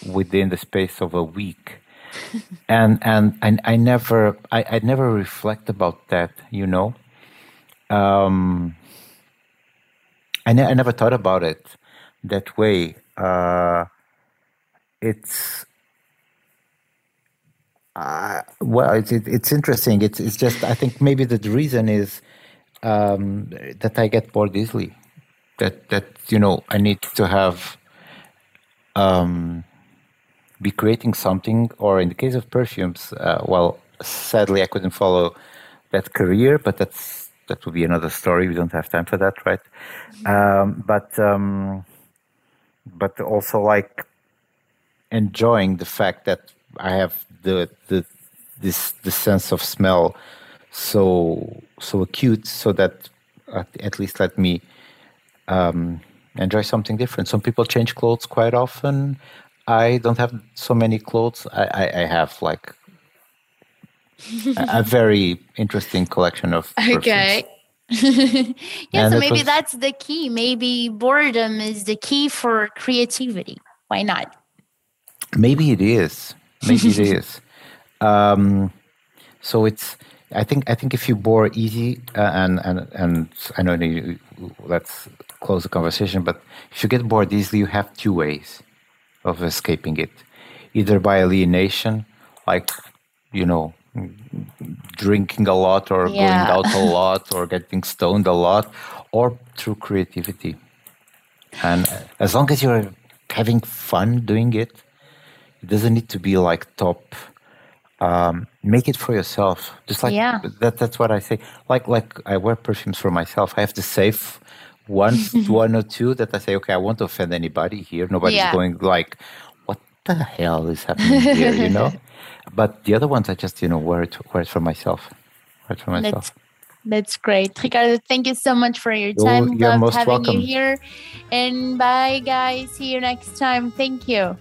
within 0.07 0.51
the 0.51 0.57
space 0.57 1.01
of 1.01 1.15
a 1.15 1.23
week. 1.23 1.81
and 2.69 2.99
and 3.03 3.39
and 3.43 3.61
I 3.65 3.77
never 3.77 4.39
I, 4.53 4.65
I 4.71 4.81
never 4.83 5.13
reflect 5.13 5.69
about 5.69 6.09
that, 6.09 6.31
you 6.51 6.67
know. 6.67 6.95
Um, 7.91 8.75
I, 10.47 10.55
ne- 10.55 10.65
I 10.67 10.75
never 10.75 10.93
thought 10.93 11.15
about 11.15 11.45
it 11.45 11.67
that 12.25 12.59
way. 12.59 12.97
Uh, 13.17 13.87
it's 15.03 15.67
uh, 17.97 18.43
well, 18.61 18.93
it's 18.95 19.13
it, 19.13 19.29
it's 19.29 19.53
interesting. 19.53 20.03
It's 20.03 20.21
it's 20.21 20.37
just 20.37 20.65
I 20.65 20.75
think 20.75 21.01
maybe 21.01 21.25
the 21.25 21.39
reason 21.51 21.89
is 21.89 22.23
um, 22.83 23.51
that 23.81 23.99
I 23.99 24.09
get 24.09 24.33
bored 24.33 24.57
easily. 24.57 24.95
That 25.59 25.89
that 25.91 26.07
you 26.29 26.39
know 26.39 26.65
I 26.71 26.79
need 26.79 27.03
to 27.17 27.27
have 27.29 27.79
um, 28.97 29.65
be 30.63 30.71
creating 30.73 31.15
something, 31.15 31.71
or 31.79 32.01
in 32.01 32.09
the 32.11 32.15
case 32.17 32.35
of 32.35 32.51
perfumes, 32.51 33.13
uh, 33.15 33.45
well, 33.47 33.79
sadly 34.03 34.63
I 34.63 34.67
couldn't 34.67 34.93
follow 34.93 35.35
that 35.93 36.15
career, 36.15 36.59
but 36.59 36.79
that's 36.79 37.26
that 37.49 37.65
would 37.65 37.75
be 37.75 37.85
another 37.85 38.11
story. 38.11 38.49
We 38.49 38.55
don't 38.55 38.73
have 38.73 38.89
time 38.89 39.05
for 39.05 39.17
that, 39.17 39.35
right? 39.45 39.61
Um, 40.25 40.83
but 40.87 41.19
um, 41.19 41.85
but 42.87 43.21
also 43.21 43.61
like 43.61 44.05
enjoying 45.11 45.77
the 45.77 45.85
fact 45.85 46.25
that 46.25 46.53
I 46.79 46.93
have 46.93 47.25
the 47.43 47.69
the 47.89 48.05
this 48.61 48.93
the 49.03 49.11
sense 49.11 49.53
of 49.53 49.63
smell 49.63 50.17
so 50.71 51.63
so 51.81 52.03
acute, 52.03 52.47
so 52.47 52.73
that 52.73 53.09
at, 53.55 53.69
at 53.81 53.99
least 53.99 54.21
let 54.21 54.37
me 54.37 54.61
um, 55.49 56.01
enjoy 56.37 56.63
something 56.63 56.97
different. 56.97 57.29
Some 57.29 57.41
people 57.41 57.65
change 57.65 57.95
clothes 57.95 58.27
quite 58.27 58.55
often. 58.55 59.19
I 59.67 59.99
don't 59.99 60.19
have 60.19 60.41
so 60.55 60.75
many 60.75 60.99
clothes. 60.99 61.47
I, 61.53 61.65
I, 61.65 62.03
I 62.03 62.07
have 62.07 62.41
like 62.43 62.75
a, 64.57 64.81
a 64.81 64.83
very 64.83 65.41
interesting 65.57 66.07
collection 66.07 66.55
of 66.55 66.73
okay. 66.91 67.47
yeah, 67.89 69.09
so 69.09 69.19
maybe 69.19 69.39
was, 69.39 69.45
that's 69.45 69.73
the 69.73 69.93
key. 69.93 70.29
Maybe 70.29 70.89
boredom 70.89 71.61
is 71.61 71.85
the 71.85 71.95
key 71.95 72.29
for 72.29 72.69
creativity. 72.75 73.59
Why 73.87 74.03
not? 74.03 74.35
Maybe 75.37 75.71
it 75.71 75.81
is. 75.81 76.35
Maybe 76.67 76.89
it 76.89 76.99
is. 76.99 77.41
Um, 78.03 78.75
so 79.41 79.65
it's. 79.65 79.97
I 80.35 80.45
think. 80.45 80.69
I 80.69 80.75
think 80.75 80.93
if 80.93 81.09
you 81.09 81.17
bore 81.17 81.49
easy, 81.55 82.03
uh, 82.15 82.31
and 82.35 82.61
and 82.63 82.87
and 82.93 83.29
I 83.57 83.63
know 83.63 83.73
you, 83.73 84.19
let's 84.67 85.09
close 85.41 85.63
the 85.63 85.71
conversation. 85.71 86.23
But 86.23 86.43
if 86.73 86.83
you 86.83 86.91
get 86.91 87.09
bored 87.09 87.33
easily, 87.33 87.59
you 87.61 87.65
have 87.65 87.91
two 87.97 88.13
ways 88.13 88.63
of 89.25 89.43
escaping 89.43 89.97
it: 89.97 90.11
either 90.75 91.01
by 91.01 91.23
alienation, 91.23 92.05
like 92.47 92.71
you 93.33 93.47
know, 93.47 93.73
drinking 94.97 95.49
a 95.49 95.55
lot, 95.55 95.91
or 95.91 96.09
yeah. 96.09 96.47
going 96.47 96.67
out 96.67 96.75
a 96.75 96.85
lot, 96.99 97.35
or 97.35 97.47
getting 97.47 97.83
stoned 97.83 98.27
a 98.27 98.33
lot, 98.33 98.73
or 99.13 99.39
through 99.57 99.77
creativity. 99.77 100.57
And 101.63 101.87
as 102.19 102.35
long 102.35 102.51
as 102.51 102.63
you're 102.63 102.91
having 103.31 103.61
fun 103.61 104.21
doing 104.21 104.53
it, 104.53 104.73
it 105.63 105.69
doesn't 105.69 105.95
need 105.95 106.09
to 106.11 106.19
be 106.19 106.37
like 106.37 106.75
top. 106.77 107.15
Um, 107.99 108.47
make 108.63 108.89
it 108.89 108.97
for 108.97 109.15
yourself. 109.15 109.73
Just 109.87 110.03
like 110.03 110.13
yeah. 110.13 110.41
that. 110.61 110.77
That's 110.77 110.99
what 110.99 111.11
I 111.11 111.19
say. 111.19 111.39
Like 111.69 111.89
like 111.89 112.21
I 112.27 112.37
wear 112.37 112.57
perfumes 112.57 112.99
for 112.99 113.11
myself. 113.11 113.55
I 113.57 113.63
have 113.63 113.73
to 113.75 113.83
save 113.83 114.39
one 114.87 115.17
one 115.49 115.75
or 115.75 115.83
two 115.83 116.15
that 116.15 116.35
I 116.35 116.39
say, 116.39 116.57
okay, 116.57 116.73
I 116.73 116.77
won't 116.77 117.01
offend 117.01 117.33
anybody 117.33 117.83
here. 117.83 118.07
Nobody's 118.11 118.37
yeah. 118.37 118.53
going 118.53 118.79
like, 118.79 119.17
the 120.07 120.25
hell 120.25 120.69
is 120.69 120.85
happening 120.85 121.21
here? 121.21 121.53
You 121.53 121.69
know. 121.69 121.93
But 122.55 122.85
the 122.85 122.95
other 122.95 123.09
ones, 123.09 123.29
I 123.29 123.35
just 123.35 123.61
you 123.61 123.69
know 123.69 123.79
wear 123.79 124.03
it 124.03 124.17
wear 124.33 124.43
it 124.43 124.49
for 124.49 124.61
myself. 124.61 125.11
Wear 125.69 125.77
it 125.77 125.81
for 125.81 125.91
myself. 125.91 126.33
That's, 126.33 126.33
that's 126.85 127.17
great, 127.17 127.61
Ricardo. 127.63 127.99
Thank 128.09 128.27
you 128.29 128.35
so 128.35 128.55
much 128.55 128.79
for 128.79 128.93
your 128.93 129.13
time. 129.15 129.55
You're 129.55 129.77
Love 129.77 129.93
having 129.93 130.23
welcome. 130.23 130.41
you 130.41 130.47
here. 130.47 130.79
And 131.33 131.77
bye, 131.77 132.21
guys. 132.25 132.71
See 132.71 132.93
you 132.93 133.01
next 133.01 133.37
time. 133.37 133.73
Thank 133.73 134.07
you. 134.07 134.39